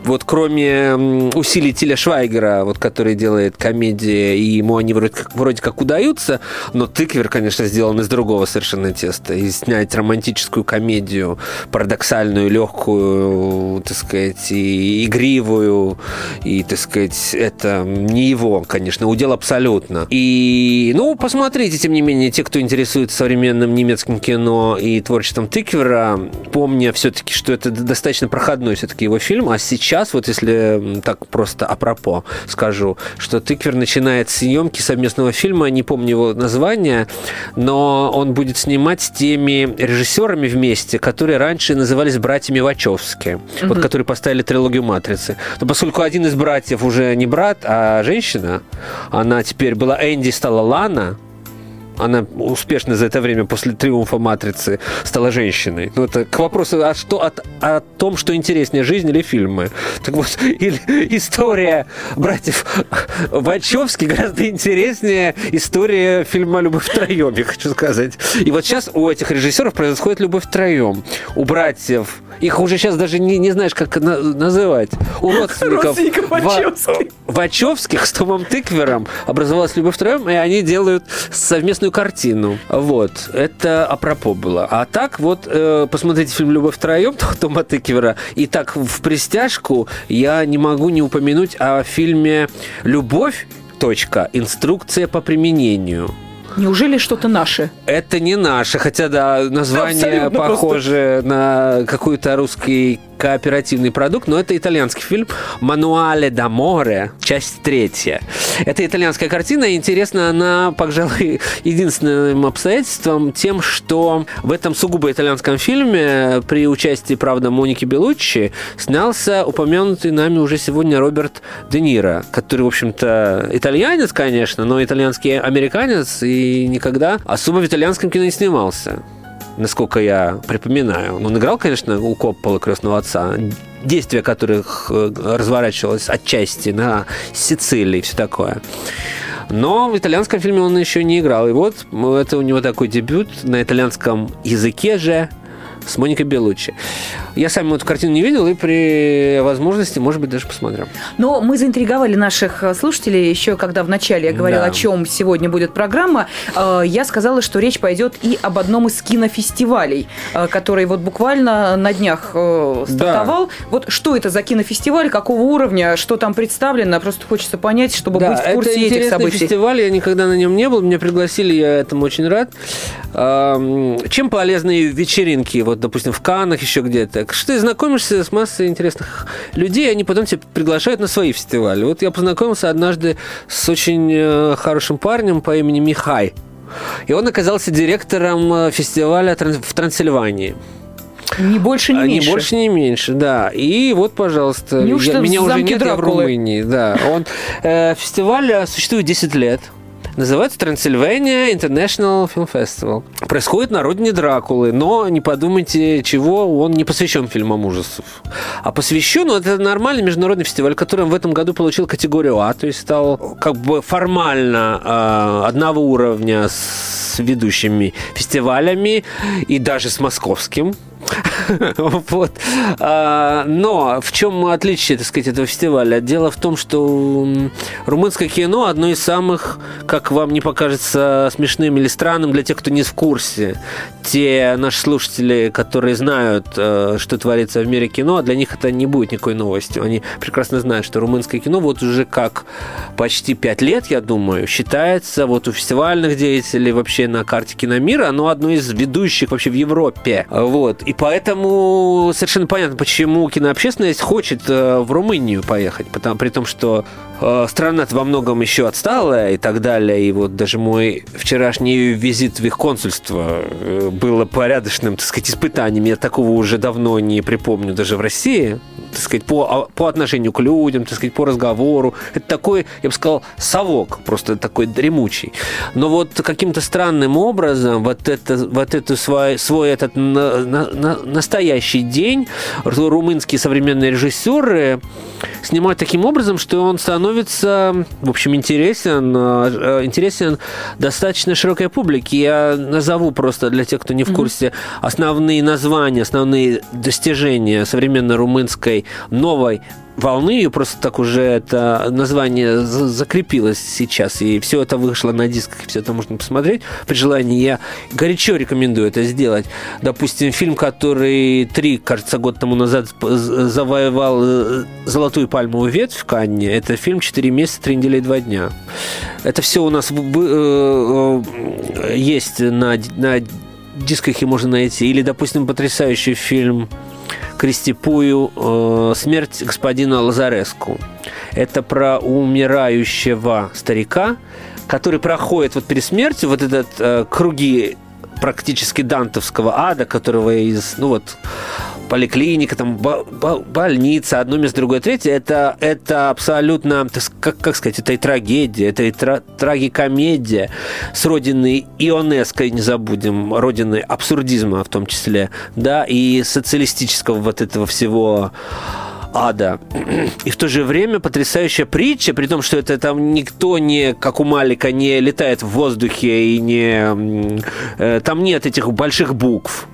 вот 0.04 0.24
кроме 0.24 0.94
усилий 1.34 1.72
Тиля 1.72 1.96
Швайгера, 1.96 2.64
вот, 2.64 2.78
который 2.78 3.14
делает 3.14 3.56
комедии, 3.56 4.36
и 4.36 4.42
ему 4.56 4.76
они 4.76 4.94
вроде 4.94 5.12
как, 5.12 5.34
вроде 5.34 5.62
как 5.62 5.80
удаются, 5.80 6.40
но 6.72 6.86
Тыквер, 6.86 7.28
конечно, 7.28 7.66
сделан 7.66 8.00
из 8.00 8.08
другого 8.08 8.46
совершенно 8.46 8.92
теста. 8.92 9.34
И 9.34 9.50
снять 9.50 9.94
романтическую 9.94 10.64
комедию, 10.64 11.38
парадоксальную, 11.70 12.50
легкую, 12.50 13.82
так 13.82 13.96
сказать, 13.96 14.50
и 14.50 15.04
игривую, 15.06 15.98
и, 16.44 16.62
так 16.62 16.78
сказать, 16.78 17.34
это 17.34 17.84
не 17.84 18.28
его, 18.28 18.62
конечно, 18.66 19.06
удел 19.06 19.32
абсолютно. 19.32 20.06
И, 20.10 20.92
ну, 20.96 21.14
посмотрите, 21.16 21.78
тем 21.78 21.92
не 21.92 22.02
менее, 22.02 22.30
те, 22.30 22.42
кто 22.44 22.60
интересуется 22.60 23.16
современным 23.16 23.74
немецким 23.74 24.18
кино 24.18 24.76
и 24.80 25.00
творчеством 25.00 25.46
Тыквера, 25.46 26.18
помня 26.52 26.92
все-таки, 26.92 27.32
что 27.34 27.52
это 27.52 27.70
достаточно 27.70 28.28
проходной 28.28 28.74
все-таки 28.74 29.04
его 29.04 29.18
фильм, 29.18 29.48
а 29.48 29.58
сейчас 29.58 29.91
сейчас, 29.92 30.14
вот 30.14 30.26
если 30.26 31.02
так 31.04 31.26
просто 31.26 31.66
апропо 31.66 32.24
скажу, 32.46 32.96
что 33.18 33.40
Тыквер 33.40 33.74
начинает 33.74 34.30
съемки 34.30 34.80
совместного 34.80 35.32
фильма, 35.32 35.66
не 35.66 35.82
помню 35.82 36.08
его 36.08 36.32
название, 36.32 37.08
но 37.56 38.10
он 38.10 38.32
будет 38.32 38.56
снимать 38.56 39.02
с 39.02 39.10
теми 39.10 39.74
режиссерами 39.76 40.48
вместе, 40.48 40.98
которые 40.98 41.36
раньше 41.36 41.74
назывались 41.74 42.16
братьями 42.16 42.60
Вачовски, 42.60 43.34
угу. 43.34 43.68
вот 43.68 43.82
которые 43.82 44.06
поставили 44.06 44.40
трилогию 44.40 44.82
«Матрицы». 44.82 45.36
Но 45.60 45.66
поскольку 45.66 46.00
один 46.00 46.24
из 46.24 46.34
братьев 46.34 46.82
уже 46.82 47.14
не 47.14 47.26
брат, 47.26 47.58
а 47.64 48.02
женщина, 48.02 48.62
она 49.10 49.42
теперь 49.42 49.74
была 49.74 49.98
Энди, 50.00 50.30
стала 50.30 50.62
Лана, 50.62 51.18
она 51.98 52.26
успешно 52.36 52.96
за 52.96 53.06
это 53.06 53.20
время 53.20 53.44
после 53.44 53.72
триумфа 53.72 54.18
«Матрицы» 54.18 54.78
стала 55.04 55.30
женщиной. 55.30 55.92
Ну, 55.94 56.04
это 56.04 56.24
к 56.24 56.38
вопросу 56.38 56.84
о, 56.84 56.94
что, 56.94 57.22
о, 57.22 57.32
о 57.60 57.80
том, 57.80 58.16
что 58.16 58.34
интереснее, 58.34 58.84
жизнь 58.84 59.08
или 59.08 59.22
фильмы. 59.22 59.70
Так 60.04 60.14
вот, 60.14 60.38
или, 60.42 60.78
история 61.16 61.86
братьев 62.16 62.64
Вачовски 63.30 64.04
гораздо 64.06 64.48
интереснее 64.48 65.34
история 65.52 66.24
фильма 66.24 66.60
«Любовь 66.60 66.84
втроем», 66.84 67.34
я 67.34 67.44
хочу 67.44 67.70
сказать. 67.70 68.14
И 68.40 68.50
вот 68.50 68.64
сейчас 68.64 68.90
у 68.92 69.08
этих 69.08 69.30
режиссеров 69.30 69.74
происходит 69.74 70.20
«Любовь 70.20 70.44
втроем». 70.44 71.02
У 71.36 71.44
братьев 71.44 72.22
их 72.40 72.58
уже 72.58 72.76
сейчас 72.76 72.96
даже 72.96 73.18
не, 73.18 73.38
не 73.38 73.52
знаешь, 73.52 73.74
как 73.74 73.96
на, 73.96 74.18
называть. 74.18 74.90
У 75.20 75.30
родственников, 75.36 75.84
родственников 75.84 76.30
Вачовских. 76.30 77.12
Вачовских 77.26 78.06
с 78.06 78.12
Томом 78.12 78.44
Тыквером 78.44 79.06
образовалась 79.26 79.76
«Любовь 79.76 79.94
втроем», 79.94 80.28
и 80.28 80.34
они 80.34 80.62
делают 80.62 81.04
совместную 81.82 81.92
картину. 81.92 82.58
Вот. 82.68 83.30
Это 83.32 83.86
апропо 83.86 84.34
было. 84.34 84.66
А 84.70 84.84
так 84.84 85.18
вот, 85.18 85.46
э, 85.46 85.86
посмотрите 85.90 86.32
фильм 86.34 86.52
«Любовь 86.52 86.76
втроем» 86.76 87.14
Тома 87.40 87.64
Тыквера. 87.64 88.16
И 88.36 88.46
так 88.46 88.76
в 88.76 89.00
пристяжку 89.02 89.88
я 90.08 90.44
не 90.44 90.58
могу 90.58 90.90
не 90.90 91.02
упомянуть 91.02 91.56
о 91.58 91.82
фильме 91.82 92.48
«Любовь. 92.84 93.46
Точка. 93.78 94.28
Инструкция 94.32 95.08
по 95.08 95.20
применению». 95.20 96.14
Неужели 96.56 96.98
что-то 96.98 97.28
наше? 97.28 97.70
Это 97.86 98.20
не 98.20 98.36
наше, 98.36 98.78
хотя 98.78 99.08
да, 99.08 99.42
название 99.50 100.04
Абсолютно 100.04 100.38
похоже 100.38 101.20
просто. 101.22 101.28
на 101.28 101.86
какой-то 101.86 102.36
русский 102.36 103.00
кооперативный 103.22 103.92
продукт, 103.92 104.26
но 104.26 104.36
это 104.36 104.56
итальянский 104.56 105.04
фильм 105.04 105.28
«Мануале 105.60 106.28
да 106.28 106.48
море», 106.48 107.12
часть 107.20 107.62
третья. 107.62 108.20
Это 108.66 108.84
итальянская 108.84 109.28
картина, 109.28 109.62
и 109.62 109.76
интересна 109.76 110.28
она, 110.28 110.74
пожалуй, 110.76 111.40
единственным 111.62 112.44
обстоятельством 112.46 113.30
тем, 113.32 113.62
что 113.62 114.26
в 114.42 114.50
этом 114.50 114.74
сугубо 114.74 115.12
итальянском 115.12 115.56
фильме 115.56 116.42
при 116.48 116.66
участии, 116.66 117.14
правда, 117.14 117.52
Моники 117.52 117.84
Белуччи 117.84 118.50
снялся 118.76 119.46
упомянутый 119.46 120.10
нами 120.10 120.38
уже 120.38 120.58
сегодня 120.58 120.98
Роберт 120.98 121.42
Де 121.70 121.80
Ниро, 121.80 122.24
который, 122.32 122.62
в 122.62 122.66
общем-то, 122.66 123.50
итальянец, 123.52 124.12
конечно, 124.12 124.64
но 124.64 124.82
итальянский 124.82 125.38
американец 125.38 126.24
и 126.24 126.66
никогда 126.66 127.20
особо 127.24 127.58
в 127.58 127.66
итальянском 127.66 128.10
кино 128.10 128.24
не 128.24 128.32
снимался 128.32 129.00
насколько 129.56 130.00
я 130.00 130.40
припоминаю. 130.46 131.16
Он 131.16 131.36
играл, 131.36 131.58
конечно, 131.58 132.00
у 132.00 132.14
Коппола 132.14 132.58
«Крестного 132.58 132.98
отца», 132.98 133.34
действие 133.84 134.22
которых 134.22 134.90
э, 134.90 135.12
разворачивалось 135.16 136.08
отчасти 136.08 136.70
на 136.70 137.06
Сицилии 137.32 137.98
и 137.98 138.02
все 138.02 138.16
такое. 138.16 138.62
Но 139.50 139.90
в 139.90 139.98
итальянском 139.98 140.40
фильме 140.40 140.60
он 140.60 140.76
еще 140.78 141.04
не 141.04 141.20
играл. 141.20 141.48
И 141.48 141.52
вот 141.52 141.74
это 141.92 142.38
у 142.38 142.42
него 142.42 142.60
такой 142.60 142.88
дебют 142.88 143.28
на 143.42 143.62
итальянском 143.62 144.30
языке 144.44 144.98
же 144.98 145.28
с 145.86 145.98
Моникой 145.98 146.26
Белуччи. 146.26 146.74
Я 147.34 147.48
сам 147.48 147.72
эту 147.72 147.86
картину 147.86 148.12
не 148.12 148.22
видел 148.22 148.46
и 148.46 148.54
при 148.54 149.40
возможности, 149.40 149.98
может 149.98 150.20
быть, 150.20 150.30
даже 150.30 150.46
посмотрим. 150.46 150.88
Но 151.18 151.40
мы 151.40 151.56
заинтриговали 151.56 152.14
наших 152.14 152.62
э, 152.62 152.74
слушателей 152.74 153.30
еще, 153.30 153.56
когда 153.56 153.84
вначале 153.84 154.28
я 154.28 154.32
говорила, 154.32 154.62
да. 154.62 154.68
о 154.68 154.70
чем 154.70 155.06
сегодня 155.06 155.48
будет 155.48 155.72
программа. 155.72 156.28
Э, 156.54 156.82
я 156.84 157.04
сказала, 157.04 157.40
что 157.40 157.58
речь 157.58 157.80
пойдет 157.80 158.14
и 158.22 158.38
об 158.42 158.58
одном 158.58 158.88
из 158.88 159.00
кинофестивалей, 159.00 160.08
э, 160.34 160.46
который 160.48 160.84
вот 160.84 161.00
буквально 161.00 161.76
на 161.76 161.92
днях 161.92 162.30
стартовал. 162.30 163.46
Да. 163.46 163.52
Вот 163.70 163.84
что 163.88 164.16
это 164.16 164.28
за 164.30 164.42
кинофестиваль, 164.42 165.08
какого 165.08 165.40
уровня, 165.42 165.96
что 165.96 166.16
там 166.16 166.34
представлено, 166.34 167.00
просто 167.00 167.26
хочется 167.26 167.56
понять, 167.56 167.94
чтобы 167.94 168.20
да, 168.20 168.30
быть 168.30 168.40
в 168.40 168.54
курсе 168.54 168.86
это 168.86 168.94
этих 168.96 169.08
событий. 169.08 169.38
фестиваль, 169.38 169.80
я 169.80 169.90
никогда 169.90 170.26
на 170.26 170.36
нем 170.36 170.54
не 170.54 170.68
был, 170.68 170.82
меня 170.82 170.98
пригласили, 170.98 171.54
я 171.54 171.78
этому 171.78 172.04
очень 172.04 172.28
рад. 172.28 172.50
Чем 173.12 174.30
полезны 174.30 174.84
вечеринки, 174.84 175.58
вот, 175.58 175.80
допустим, 175.80 176.12
в 176.12 176.20
Каннах 176.20 176.60
еще 176.60 176.80
где-то? 176.80 177.21
Так 177.24 177.34
что 177.34 177.48
ты 177.48 177.60
знакомишься 177.60 178.24
с 178.24 178.32
массой 178.32 178.66
интересных 178.66 179.26
людей, 179.54 179.90
они 179.90 180.04
потом 180.04 180.26
тебя 180.26 180.40
приглашают 180.54 181.00
на 181.00 181.06
свои 181.06 181.32
фестивали. 181.32 181.84
Вот 181.84 182.02
я 182.02 182.10
познакомился 182.10 182.68
однажды 182.68 183.16
с 183.48 183.68
очень 183.68 184.10
э, 184.12 184.56
хорошим 184.58 184.98
парнем 184.98 185.40
по 185.40 185.56
имени 185.56 185.78
Михай. 185.78 186.34
И 187.06 187.12
он 187.12 187.26
оказался 187.28 187.70
директором 187.70 188.52
э, 188.52 188.70
фестиваля 188.70 189.36
в 189.36 189.74
Трансильвании. 189.74 190.56
Не 191.38 191.58
больше, 191.58 191.92
не 191.92 192.00
а, 192.00 192.06
меньше. 192.06 192.26
Не 192.26 192.32
больше, 192.32 192.56
не 192.56 192.68
меньше, 192.68 193.12
да. 193.12 193.48
И 193.48 193.92
вот, 193.94 194.12
пожалуйста, 194.12 194.80
я, 194.80 195.20
меня 195.20 195.42
уже 195.42 195.62
нет, 195.62 195.78
Дракулы. 195.78 195.86
я 195.86 195.96
в 195.96 196.00
Румынии. 196.00 196.62
Да. 196.62 196.98
Он, 197.10 197.24
э, 197.62 197.94
фестиваль 197.94 198.66
существует 198.66 199.04
10 199.06 199.34
лет. 199.36 199.60
Называется 200.16 200.58
Transylvania 200.58 201.50
International 201.54 202.30
Film 202.32 202.48
Festival. 202.52 203.02
Происходит 203.26 203.70
на 203.70 203.82
родине 203.82 204.12
Дракулы, 204.12 204.70
но 204.70 205.08
не 205.08 205.22
подумайте, 205.22 206.02
чего, 206.02 206.60
он 206.60 206.72
не 206.72 206.84
посвящен 206.84 207.28
фильмам 207.28 207.64
ужасов. 207.64 208.04
А 208.62 208.72
посвящен, 208.72 209.28
ну, 209.28 209.36
это 209.36 209.56
нормальный 209.56 210.02
международный 210.02 210.44
фестиваль, 210.44 210.74
который 210.74 211.06
в 211.06 211.14
этом 211.14 211.32
году 211.32 211.54
получил 211.54 211.86
категорию 211.86 212.38
А, 212.40 212.52
то 212.52 212.66
есть 212.66 212.80
стал 212.80 213.16
как 213.40 213.56
бы 213.56 213.80
формально 213.80 214.80
э, 214.84 215.48
одного 215.48 215.80
уровня 215.80 216.48
с 216.48 217.18
ведущими 217.18 217.94
фестивалями 218.14 219.04
и 219.48 219.58
даже 219.58 219.88
с 219.88 219.98
московским 219.98 220.74
вот. 221.76 222.32
А, 222.78 223.44
но 223.46 224.00
в 224.00 224.12
чем 224.12 224.46
отличие, 224.46 224.98
так 224.98 225.06
сказать, 225.06 225.28
этого 225.28 225.46
фестиваля? 225.46 226.00
Дело 226.00 226.30
в 226.30 226.36
том, 226.36 226.56
что 226.56 227.26
румынское 227.86 228.28
кино 228.28 228.66
одно 228.66 228.88
из 228.88 229.02
самых, 229.02 229.58
как 229.86 230.10
вам 230.10 230.30
не 230.30 230.40
покажется 230.40 231.30
смешным 231.34 231.76
или 231.76 231.88
странным 231.88 232.32
для 232.32 232.42
тех, 232.42 232.56
кто 232.56 232.70
не 232.70 232.82
в 232.82 232.92
курсе. 232.92 233.60
Те 234.02 234.56
наши 234.58 234.80
слушатели, 234.80 235.50
которые 235.52 235.94
знают, 235.94 236.46
э, 236.56 236.96
что 236.98 237.18
творится 237.18 237.60
в 237.60 237.66
мире 237.66 237.88
кино, 237.88 238.22
для 238.22 238.34
них 238.34 238.54
это 238.54 238.70
не 238.70 238.86
будет 238.86 239.12
никакой 239.12 239.34
новостью. 239.34 239.82
Они 239.82 240.02
прекрасно 240.20 240.60
знают, 240.60 240.84
что 240.84 241.00
румынское 241.00 241.40
кино 241.40 241.60
вот 241.60 241.82
уже 241.82 242.04
как 242.04 242.44
почти 242.96 243.34
пять 243.34 243.62
лет, 243.62 243.86
я 243.86 244.00
думаю, 244.00 244.46
считается 244.46 245.26
вот 245.26 245.48
у 245.48 245.52
фестивальных 245.52 246.16
деятелей 246.16 246.72
вообще 246.72 247.08
на 247.08 247.24
карте 247.24 247.54
киномира, 247.56 248.08
оно 248.08 248.28
одно 248.28 248.50
из 248.50 248.70
ведущих 248.70 249.30
вообще 249.30 249.50
в 249.50 249.54
Европе. 249.54 250.26
Вот. 250.30 250.82
И 250.82 250.92
поэтому 250.92 252.12
совершенно 252.14 252.46
понятно, 252.46 252.76
почему 252.76 253.28
кинообщественность 253.28 254.00
хочет 254.00 254.42
э, 254.48 254.78
в 254.80 254.90
Румынию 254.90 255.42
поехать, 255.42 255.86
потому, 255.88 256.16
при 256.16 256.28
том, 256.28 256.46
что 256.46 256.84
страна 257.48 257.86
во 257.90 258.04
многом 258.04 258.40
еще 258.40 258.66
отсталая 258.66 259.32
и 259.32 259.36
так 259.36 259.60
далее. 259.60 260.02
И 260.02 260.12
вот 260.12 260.36
даже 260.36 260.58
мой 260.58 261.04
вчерашний 261.14 261.92
визит 261.92 262.40
в 262.40 262.44
их 262.44 262.56
консульство 262.56 263.42
э, 263.42 263.90
было 263.90 264.24
порядочным, 264.24 264.96
так 264.96 265.06
сказать, 265.06 265.30
испытанием. 265.30 265.84
Я 265.84 265.96
такого 265.96 266.30
уже 266.30 266.58
давно 266.58 266.98
не 266.98 267.22
припомню 267.22 267.74
даже 267.74 267.96
в 267.96 268.00
России 268.00 268.60
так 268.92 269.00
сказать, 269.00 269.24
по, 269.24 269.48
а, 269.50 269.68
по 269.74 269.88
отношению 269.88 270.32
к 270.32 270.40
людям, 270.40 270.84
так 270.84 270.94
сказать, 270.94 271.14
по 271.14 271.24
разговору. 271.24 271.94
Это 272.14 272.26
такой, 272.26 272.66
я 272.82 272.90
бы 272.90 272.94
сказал, 272.94 273.22
совок, 273.36 274.00
просто 274.04 274.36
такой 274.36 274.66
дремучий. 274.66 275.32
Но 275.74 275.88
вот 275.88 276.12
каким-то 276.12 276.60
странным 276.60 277.16
образом 277.16 277.82
вот, 277.82 278.08
это, 278.08 278.36
вот 278.36 278.74
это 278.74 278.96
свой, 278.96 279.38
свой 279.38 279.70
этот 279.70 279.96
на, 279.96 280.44
на, 280.44 280.96
настоящий 281.04 281.82
день 281.82 282.28
румынские 282.64 283.38
современные 283.38 283.90
режиссеры 283.90 284.80
снимают 285.42 285.78
таким 285.78 286.04
образом, 286.04 286.38
что 286.38 286.62
он 286.62 286.78
становится, 286.78 287.11
в 288.00 288.10
общем, 288.10 288.34
интересен, 288.34 289.14
э, 289.16 289.84
интересен 289.84 290.38
достаточно 290.78 291.34
широкой 291.34 291.68
публике. 291.68 292.18
Я 292.18 292.56
назову 292.56 293.12
просто 293.12 293.50
для 293.50 293.64
тех, 293.64 293.80
кто 293.80 293.94
не 293.94 294.04
в 294.04 294.12
курсе, 294.12 294.52
основные 294.80 295.42
названия, 295.42 296.02
основные 296.02 296.62
достижения 296.72 297.64
современной 297.64 298.16
румынской 298.16 298.84
новой 299.10 299.62
волны, 299.96 300.42
и 300.42 300.48
просто 300.48 300.80
так 300.80 300.98
уже 300.98 301.22
это 301.22 301.88
название 301.90 302.60
закрепилось 302.60 303.58
сейчас, 303.58 304.22
и 304.22 304.40
все 304.40 304.62
это 304.62 304.76
вышло 304.76 305.12
на 305.12 305.28
дисках, 305.28 305.64
и 305.64 305.68
все 305.68 305.80
это 305.80 305.92
можно 305.92 306.16
посмотреть. 306.16 306.62
При 306.86 306.94
желании 306.94 307.40
я 307.40 307.58
горячо 307.92 308.36
рекомендую 308.36 308.88
это 308.88 309.02
сделать. 309.04 309.46
Допустим, 309.82 310.32
фильм, 310.32 310.54
который 310.54 311.44
три, 311.44 311.78
кажется, 311.78 312.18
год 312.18 312.38
тому 312.38 312.54
назад 312.54 312.88
завоевал 313.00 314.20
э, 314.22 314.64
золотую 314.86 315.28
пальмовую 315.28 315.70
ветвь 315.70 315.96
в 315.96 316.04
Канне, 316.04 316.50
это 316.50 316.76
фильм 316.76 317.00
«Четыре 317.00 317.30
месяца, 317.30 317.62
три 317.62 317.76
недели 317.76 317.98
и 317.98 318.00
два 318.00 318.20
дня». 318.20 318.50
Это 319.24 319.42
все 319.42 319.62
у 319.62 319.70
нас 319.70 319.90
э, 319.90 319.94
э, 319.94 321.96
есть 321.96 322.40
на, 322.40 322.76
на 322.96 323.20
дисках 323.76 324.22
и 324.22 324.26
можно 324.26 324.50
найти. 324.50 324.88
Или, 324.88 325.02
допустим, 325.02 325.46
потрясающий 325.46 326.14
фильм 326.14 326.68
Кристипую 327.42 328.30
э, 328.36 328.92
«Смерть 328.94 329.42
господина 329.42 330.00
Лазареску». 330.00 330.78
Это 331.32 331.64
про 331.64 331.98
умирающего 331.98 333.50
старика, 333.52 334.16
который 334.68 335.00
проходит 335.00 335.56
вот 335.56 335.64
перед 335.64 335.82
смертью 335.82 336.28
вот 336.28 336.40
этот 336.40 336.68
э, 336.78 337.04
круги 337.10 337.76
практически 338.20 338.82
дантовского 338.82 339.58
ада, 339.58 339.86
которого 339.86 340.32
из, 340.36 340.76
ну 340.78 340.86
вот, 340.86 341.16
поликлиника, 341.92 342.56
там, 342.56 342.78
больница, 342.78 344.20
одно 344.20 344.38
место, 344.38 344.56
другое, 344.56 344.80
третье, 344.80 345.10
это, 345.10 345.58
это 345.60 346.08
абсолютно, 346.08 346.88
как, 347.20 347.36
как 347.36 347.54
сказать, 347.54 347.80
это 347.80 347.92
и 347.92 347.98
трагедия, 347.98 348.70
это 348.70 348.84
и 348.84 348.92
тра 348.92 349.20
трагикомедия 349.36 350.48
с 350.94 351.04
родиной 351.04 351.66
ионеско, 351.78 352.48
не 352.48 352.62
забудем, 352.62 353.34
родины 353.34 353.76
абсурдизма 353.76 354.64
в 354.64 354.70
том 354.70 354.86
числе, 354.86 355.28
да, 355.54 355.84
и 355.84 356.22
социалистического 356.22 357.16
вот 357.16 357.42
этого 357.42 357.66
всего 357.66 358.32
ада. 359.12 359.60
И 360.24 360.30
в 360.30 360.36
то 360.38 360.48
же 360.48 360.64
время 360.64 360.98
потрясающая 360.98 361.66
притча, 361.66 362.14
при 362.14 362.26
том, 362.26 362.40
что 362.40 362.56
это 362.56 362.78
там 362.78 363.12
никто 363.12 363.58
не, 363.58 363.92
как 363.92 364.18
у 364.18 364.24
Малика, 364.24 364.72
не 364.72 364.98
летает 364.98 365.42
в 365.42 365.48
воздухе 365.48 366.36
и 366.36 366.40
не... 366.40 367.42
Э, 367.76 368.00
там 368.02 368.22
нет 368.22 368.46
этих 368.46 368.72
больших 368.72 369.14
букв 369.14 369.68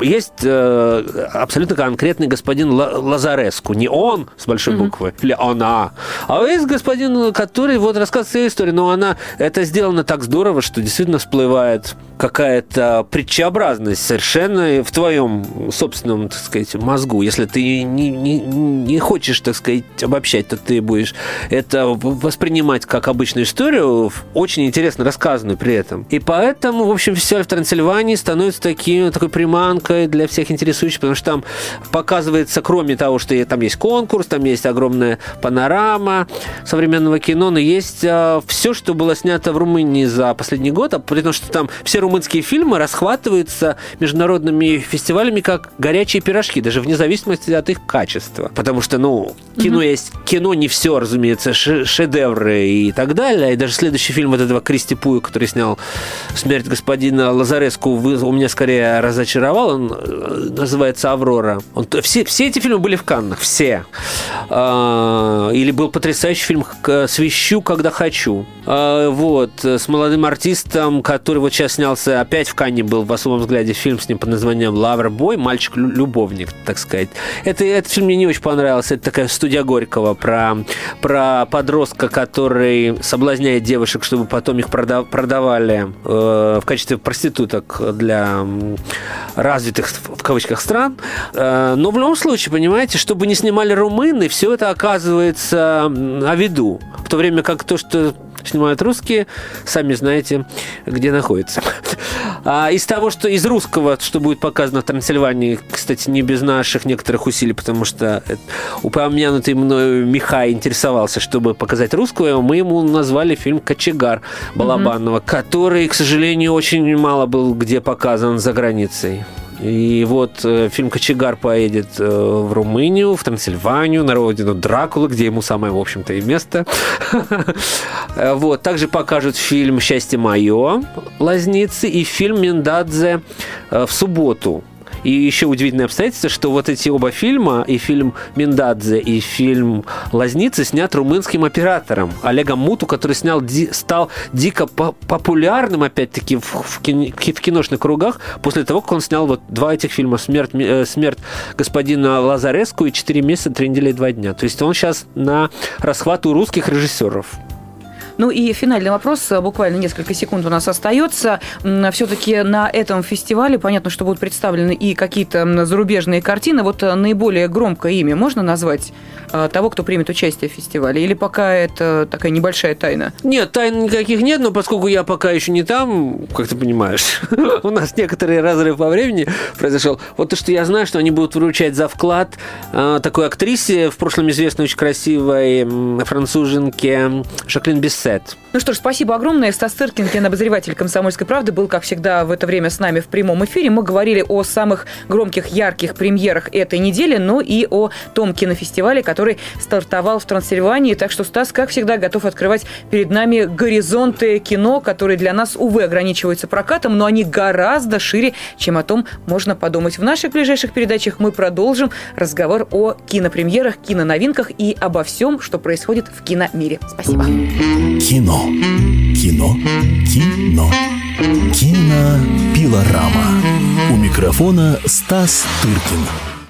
есть 0.00 0.42
э, 0.42 1.28
абсолютно 1.32 1.76
конкретный 1.76 2.26
господин 2.26 2.72
Лазареску. 2.72 3.74
Не 3.74 3.88
он 3.88 4.28
с 4.36 4.46
большой 4.46 4.76
буквы, 4.76 5.08
mm-hmm. 5.08 5.22
или 5.22 5.36
она. 5.38 5.92
А 6.28 6.42
есть 6.44 6.66
господин, 6.66 7.32
который 7.32 7.78
вот 7.78 7.96
рассказывает 7.96 8.30
свою 8.30 8.46
историю, 8.48 8.74
но 8.74 8.90
она 8.90 9.16
это 9.38 9.64
сделано 9.64 10.04
так 10.04 10.22
здорово, 10.22 10.62
что 10.62 10.80
действительно 10.80 11.18
всплывает 11.18 11.96
какая-то 12.18 13.06
притчеобразность 13.10 14.04
совершенно 14.04 14.84
в 14.84 14.90
твоем 14.90 15.70
собственном, 15.72 16.28
так 16.28 16.38
сказать, 16.38 16.74
мозгу. 16.74 17.22
Если 17.22 17.46
ты 17.46 17.82
не, 17.82 18.10
не, 18.10 18.38
не 18.40 18.98
хочешь, 18.98 19.40
так 19.40 19.56
сказать, 19.56 19.84
обобщать, 20.02 20.48
то 20.48 20.56
ты 20.56 20.82
будешь 20.82 21.14
это 21.48 21.86
воспринимать 21.86 22.84
как 22.84 23.08
обычную 23.08 23.44
историю, 23.44 24.12
очень 24.34 24.66
интересно 24.66 25.04
рассказанную 25.04 25.56
при 25.56 25.74
этом. 25.74 26.06
И 26.10 26.18
поэтому, 26.18 26.84
в 26.84 26.90
общем, 26.90 27.14
все 27.14 27.42
в 27.42 27.46
Трансильвании 27.46 28.16
становится 28.16 28.60
таким, 28.60 29.10
такой 29.12 29.30
приманкой 29.30 29.89
для 30.06 30.26
всех 30.26 30.50
интересующих, 30.50 31.00
потому 31.00 31.14
что 31.14 31.24
там 31.24 31.44
показывается, 31.92 32.62
кроме 32.62 32.96
того, 32.96 33.18
что 33.18 33.44
там 33.44 33.60
есть 33.60 33.76
конкурс, 33.76 34.26
там 34.26 34.44
есть 34.44 34.66
огромная 34.66 35.18
панорама 35.42 36.26
современного 36.64 37.18
кино, 37.18 37.50
но 37.50 37.58
есть 37.58 38.04
а, 38.04 38.40
все, 38.46 38.74
что 38.74 38.94
было 38.94 39.14
снято 39.16 39.52
в 39.52 39.58
Румынии 39.58 40.04
за 40.04 40.34
последний 40.34 40.70
год, 40.70 40.94
а 40.94 40.98
при 40.98 41.22
том, 41.22 41.32
что 41.32 41.50
там 41.50 41.68
все 41.84 42.00
румынские 42.00 42.42
фильмы 42.42 42.78
расхватываются 42.78 43.76
международными 43.98 44.78
фестивалями 44.78 45.40
как 45.40 45.72
горячие 45.78 46.22
пирожки, 46.22 46.60
даже 46.60 46.80
вне 46.80 46.96
зависимости 46.96 47.50
от 47.52 47.68
их 47.70 47.84
качества. 47.86 48.50
Потому 48.54 48.80
что, 48.80 48.98
ну, 48.98 49.34
кино 49.56 49.78
угу. 49.78 49.84
есть... 49.84 50.12
Кино 50.24 50.54
не 50.54 50.68
все, 50.68 50.98
разумеется, 51.00 51.52
шедевры 51.52 52.66
и 52.66 52.92
так 52.92 53.14
далее. 53.14 53.52
И 53.52 53.56
даже 53.56 53.72
следующий 53.72 54.12
фильм 54.12 54.30
вот 54.30 54.40
этого 54.40 54.60
Кристи 54.60 54.94
Пуя, 54.94 55.20
который 55.20 55.48
снял 55.48 55.78
«Смерть 56.34 56.66
господина 56.66 57.32
Лазареску», 57.32 57.90
у 57.90 58.32
меня 58.32 58.48
скорее 58.48 59.00
разочаровал. 59.00 59.79
Он 59.80 59.92
э, 59.92 60.48
называется 60.56 61.12
«Аврора». 61.12 61.60
Он, 61.74 61.86
все, 62.02 62.24
все 62.24 62.48
эти 62.48 62.58
фильмы 62.58 62.78
были 62.78 62.96
в 62.96 63.02
Каннах, 63.02 63.38
все. 63.38 63.84
А, 64.50 65.50
или 65.50 65.70
был 65.70 65.90
потрясающий 65.90 66.44
фильм 66.44 66.64
«Свищу, 67.08 67.62
когда 67.62 67.90
хочу». 67.90 68.44
А, 68.66 69.08
вот, 69.08 69.64
с 69.64 69.88
молодым 69.88 70.26
артистом, 70.26 71.02
который 71.02 71.38
вот 71.38 71.52
сейчас 71.52 71.72
снялся 71.72 72.20
опять 72.20 72.48
в 72.48 72.54
Канне 72.54 72.82
был 72.82 73.04
в 73.04 73.12
особом 73.12 73.38
взгляде 73.38 73.72
фильм 73.72 73.98
с 73.98 74.08
ним 74.08 74.18
под 74.18 74.28
названием 74.28 74.74
Лавр 74.74 75.08
Бой, 75.08 75.36
мальчик-любовник, 75.36 76.50
так 76.66 76.78
сказать. 76.78 77.08
Это, 77.44 77.64
этот 77.64 77.90
фильм 77.90 78.06
мне 78.06 78.16
не 78.16 78.26
очень 78.26 78.42
понравился. 78.42 78.94
Это 78.94 79.04
такая 79.04 79.28
студия 79.28 79.62
Горького 79.62 80.14
про, 80.14 80.58
про 81.00 81.46
подростка, 81.46 82.08
который 82.08 83.02
соблазняет 83.02 83.62
девушек, 83.62 84.04
чтобы 84.04 84.26
потом 84.26 84.58
их 84.58 84.68
продав, 84.68 85.08
продавали 85.08 85.88
э, 86.04 86.60
в 86.62 86.66
качестве 86.66 86.98
проституток 86.98 87.80
для 87.96 88.44
развитых, 89.70 89.88
в 89.88 90.22
кавычках, 90.22 90.60
стран. 90.60 90.98
Э, 91.34 91.74
но 91.76 91.90
в 91.90 91.98
любом 91.98 92.16
случае, 92.16 92.52
понимаете, 92.52 92.98
чтобы 92.98 93.26
не 93.26 93.34
снимали 93.34 93.72
румыны, 93.72 94.28
все 94.28 94.54
это 94.54 94.70
оказывается 94.70 95.86
о 95.86 96.34
виду. 96.36 96.80
В 96.98 97.08
то 97.08 97.16
время 97.16 97.42
как 97.42 97.64
то, 97.64 97.76
что 97.76 98.14
снимают 98.44 98.82
русские, 98.82 99.26
сами 99.64 99.94
знаете, 99.94 100.44
где 100.86 101.12
находится. 101.12 101.62
А 102.44 102.70
из 102.70 102.86
того, 102.86 103.10
что 103.10 103.28
из 103.28 103.44
русского, 103.44 103.98
что 104.00 104.20
будет 104.20 104.40
показано 104.40 104.80
в 104.80 104.84
Трансильвании, 104.84 105.58
кстати, 105.70 106.08
не 106.08 106.22
без 106.22 106.40
наших 106.40 106.84
некоторых 106.84 107.26
усилий, 107.26 107.52
потому 107.52 107.84
что 107.84 108.22
упомянутый 108.82 109.54
мною 109.54 110.06
Михай 110.06 110.52
интересовался, 110.52 111.20
чтобы 111.20 111.54
показать 111.54 111.94
русского, 111.94 112.40
мы 112.40 112.56
ему 112.56 112.82
назвали 112.82 113.34
фильм 113.34 113.60
«Кочегар» 113.60 114.22
Балабанова, 114.54 115.18
mm-hmm. 115.18 115.26
который, 115.26 115.88
к 115.88 115.94
сожалению, 115.94 116.52
очень 116.52 116.96
мало 116.96 117.26
был 117.26 117.54
где 117.54 117.80
показан 117.80 118.38
за 118.38 118.52
границей. 118.52 119.24
И 119.60 120.06
вот 120.08 120.40
э, 120.44 120.70
фильм 120.70 120.88
«Кочегар» 120.88 121.36
поедет 121.36 121.88
э, 121.98 122.08
в 122.08 122.52
Румынию, 122.52 123.14
в 123.14 123.22
Трансильванию, 123.22 124.02
на 124.04 124.14
родину 124.14 124.54
Дракулы, 124.54 125.08
где 125.08 125.26
ему 125.26 125.42
самое, 125.42 125.70
в 125.70 125.76
общем-то, 125.76 126.14
и 126.14 126.22
место. 126.22 126.64
Вот. 128.34 128.62
Также 128.62 128.88
покажут 128.88 129.36
фильм 129.36 129.80
«Счастье 129.80 130.18
мое» 130.18 130.82
Лазницы 131.18 131.88
и 131.88 132.04
фильм 132.04 132.40
«Миндадзе» 132.40 133.22
э, 133.70 133.86
в 133.86 133.92
субботу 133.92 134.62
и 135.04 135.10
еще 135.10 135.46
удивительное 135.46 135.86
обстоятельство, 135.86 136.28
что 136.28 136.50
вот 136.50 136.68
эти 136.68 136.88
оба 136.88 137.10
фильма, 137.10 137.64
и 137.66 137.78
фильм 137.78 138.14
«Миндадзе», 138.36 138.98
и 138.98 139.20
фильм 139.20 139.84
«Лазницы» 140.12 140.64
снят 140.64 140.94
румынским 140.94 141.44
оператором 141.44 142.12
Олегом 142.22 142.58
Муту, 142.58 142.86
который 142.86 143.12
снял, 143.12 143.40
ди, 143.40 143.70
стал 143.72 144.10
дико 144.32 144.66
по 144.66 144.92
популярным, 144.92 145.82
опять-таки, 145.82 146.36
в, 146.36 146.42
в, 146.42 146.80
кино, 146.82 147.06
в 147.06 147.40
киношных 147.40 147.80
кругах 147.80 148.20
после 148.42 148.64
того, 148.64 148.80
как 148.80 148.92
он 148.92 149.00
снял 149.00 149.26
вот 149.26 149.40
два 149.48 149.74
этих 149.74 149.92
фильма 149.92 150.18
«Смерть, 150.18 150.50
э, 150.54 150.84
смерть 150.84 151.18
господина 151.56 152.20
Лазареску» 152.20 152.86
и 152.86 152.92
«Четыре 152.92 153.22
месяца, 153.22 153.50
три 153.50 153.68
недели 153.68 153.90
и 153.90 153.92
два 153.92 154.12
дня». 154.12 154.34
То 154.34 154.44
есть 154.44 154.60
он 154.62 154.74
сейчас 154.74 155.06
на 155.14 155.50
расхват 155.78 156.26
у 156.26 156.34
русских 156.34 156.68
режиссеров. 156.68 157.26
Ну 158.20 158.28
и 158.28 158.52
финальный 158.52 158.90
вопрос, 158.90 159.32
буквально 159.40 159.78
несколько 159.78 160.12
секунд 160.12 160.44
у 160.44 160.50
нас 160.50 160.68
остается. 160.68 161.40
Все-таки 161.90 162.42
на 162.42 162.68
этом 162.68 163.02
фестивале 163.02 163.58
понятно, 163.58 163.88
что 163.88 164.04
будут 164.04 164.20
представлены 164.20 164.74
и 164.74 164.94
какие-то 164.94 165.64
зарубежные 165.64 166.20
картины. 166.20 166.62
Вот 166.62 166.82
э, 166.82 166.94
наиболее 166.94 167.48
громкое 167.48 167.94
имя 167.94 168.16
можно 168.16 168.42
назвать 168.42 168.92
э, 169.32 169.48
того, 169.50 169.70
кто 169.70 169.84
примет 169.84 170.10
участие 170.10 170.50
в 170.50 170.52
фестивале? 170.52 171.02
Или 171.02 171.14
пока 171.14 171.54
это 171.54 172.06
такая 172.10 172.30
небольшая 172.30 172.74
тайна? 172.74 173.14
Нет, 173.22 173.52
тайн 173.52 173.84
никаких 173.84 174.20
нет, 174.20 174.42
но 174.42 174.50
поскольку 174.50 174.86
я 174.88 175.02
пока 175.02 175.30
еще 175.30 175.50
не 175.50 175.62
там, 175.62 176.26
как 176.36 176.46
ты 176.46 176.56
понимаешь, 176.56 177.22
у 177.62 177.70
нас 177.70 177.96
некоторый 177.96 178.42
разрыв 178.42 178.76
по 178.76 178.90
времени 178.90 179.26
произошел. 179.58 179.98
Вот 180.18 180.28
то, 180.28 180.36
что 180.36 180.52
я 180.52 180.66
знаю, 180.66 180.86
что 180.86 180.98
они 180.98 181.10
будут 181.10 181.36
вручать 181.36 181.74
за 181.74 181.88
вклад 181.88 182.36
э, 182.74 183.00
такой 183.02 183.28
актрисе, 183.28 183.88
в 183.88 183.96
прошлом 183.96 184.28
известной, 184.28 184.64
очень 184.64 184.76
красивой 184.76 186.04
француженке 186.04 187.24
Жаклин 187.46 187.80
Бессе 187.80 188.09
Сет. 188.10 188.36
Ну 188.52 188.58
что 188.58 188.72
ж, 188.72 188.78
спасибо 188.78 189.14
огромное. 189.14 189.52
Стас 189.52 189.72
Циркин, 189.74 190.26
обозреватель 190.26 190.74
«Комсомольской 190.74 191.24
правды», 191.24 191.52
был, 191.52 191.68
как 191.68 191.84
всегда, 191.84 192.24
в 192.24 192.32
это 192.32 192.48
время 192.48 192.68
с 192.68 192.80
нами 192.80 192.98
в 192.98 193.06
прямом 193.06 193.44
эфире. 193.44 193.70
Мы 193.70 193.84
говорили 193.84 194.24
о 194.28 194.42
самых 194.42 194.86
громких, 195.08 195.46
ярких 195.46 195.94
премьерах 195.94 196.48
этой 196.52 196.80
недели, 196.80 197.16
но 197.16 197.40
и 197.40 197.68
о 197.70 197.90
том 198.12 198.34
кинофестивале, 198.34 199.04
который 199.04 199.38
стартовал 199.60 200.18
в 200.18 200.24
Трансильвании. 200.24 200.94
Так 200.94 201.12
что 201.12 201.22
Стас, 201.22 201.52
как 201.52 201.70
всегда, 201.70 201.96
готов 201.96 202.24
открывать 202.24 202.66
перед 202.90 203.10
нами 203.10 203.44
горизонты 203.44 204.40
кино, 204.40 204.80
которые 204.80 205.16
для 205.16 205.32
нас, 205.32 205.54
увы, 205.54 205.84
ограничиваются 205.84 206.48
прокатом, 206.48 206.98
но 206.98 207.04
они 207.04 207.22
гораздо 207.22 208.00
шире, 208.00 208.32
чем 208.58 208.76
о 208.76 208.82
том 208.82 209.06
можно 209.26 209.54
подумать. 209.54 209.96
В 209.96 210.02
наших 210.02 210.32
ближайших 210.32 210.72
передачах 210.72 211.20
мы 211.20 211.30
продолжим 211.30 211.92
разговор 212.16 212.66
о 212.72 212.94
кинопремьерах, 213.06 213.76
киноновинках 213.76 214.50
и 214.58 214.76
обо 214.80 215.04
всем, 215.04 215.40
что 215.40 215.60
происходит 215.60 216.08
в 216.08 216.24
киномире. 216.24 216.80
Спасибо. 216.88 217.24
Кино. 217.98 218.46
Кино. 219.14 219.56
Кино. 220.06 220.70
Кинопилорама. 221.52 223.42
У 223.92 223.96
микрофона 223.96 224.78
Стас 224.86 225.46
Тыркин. 225.62 226.30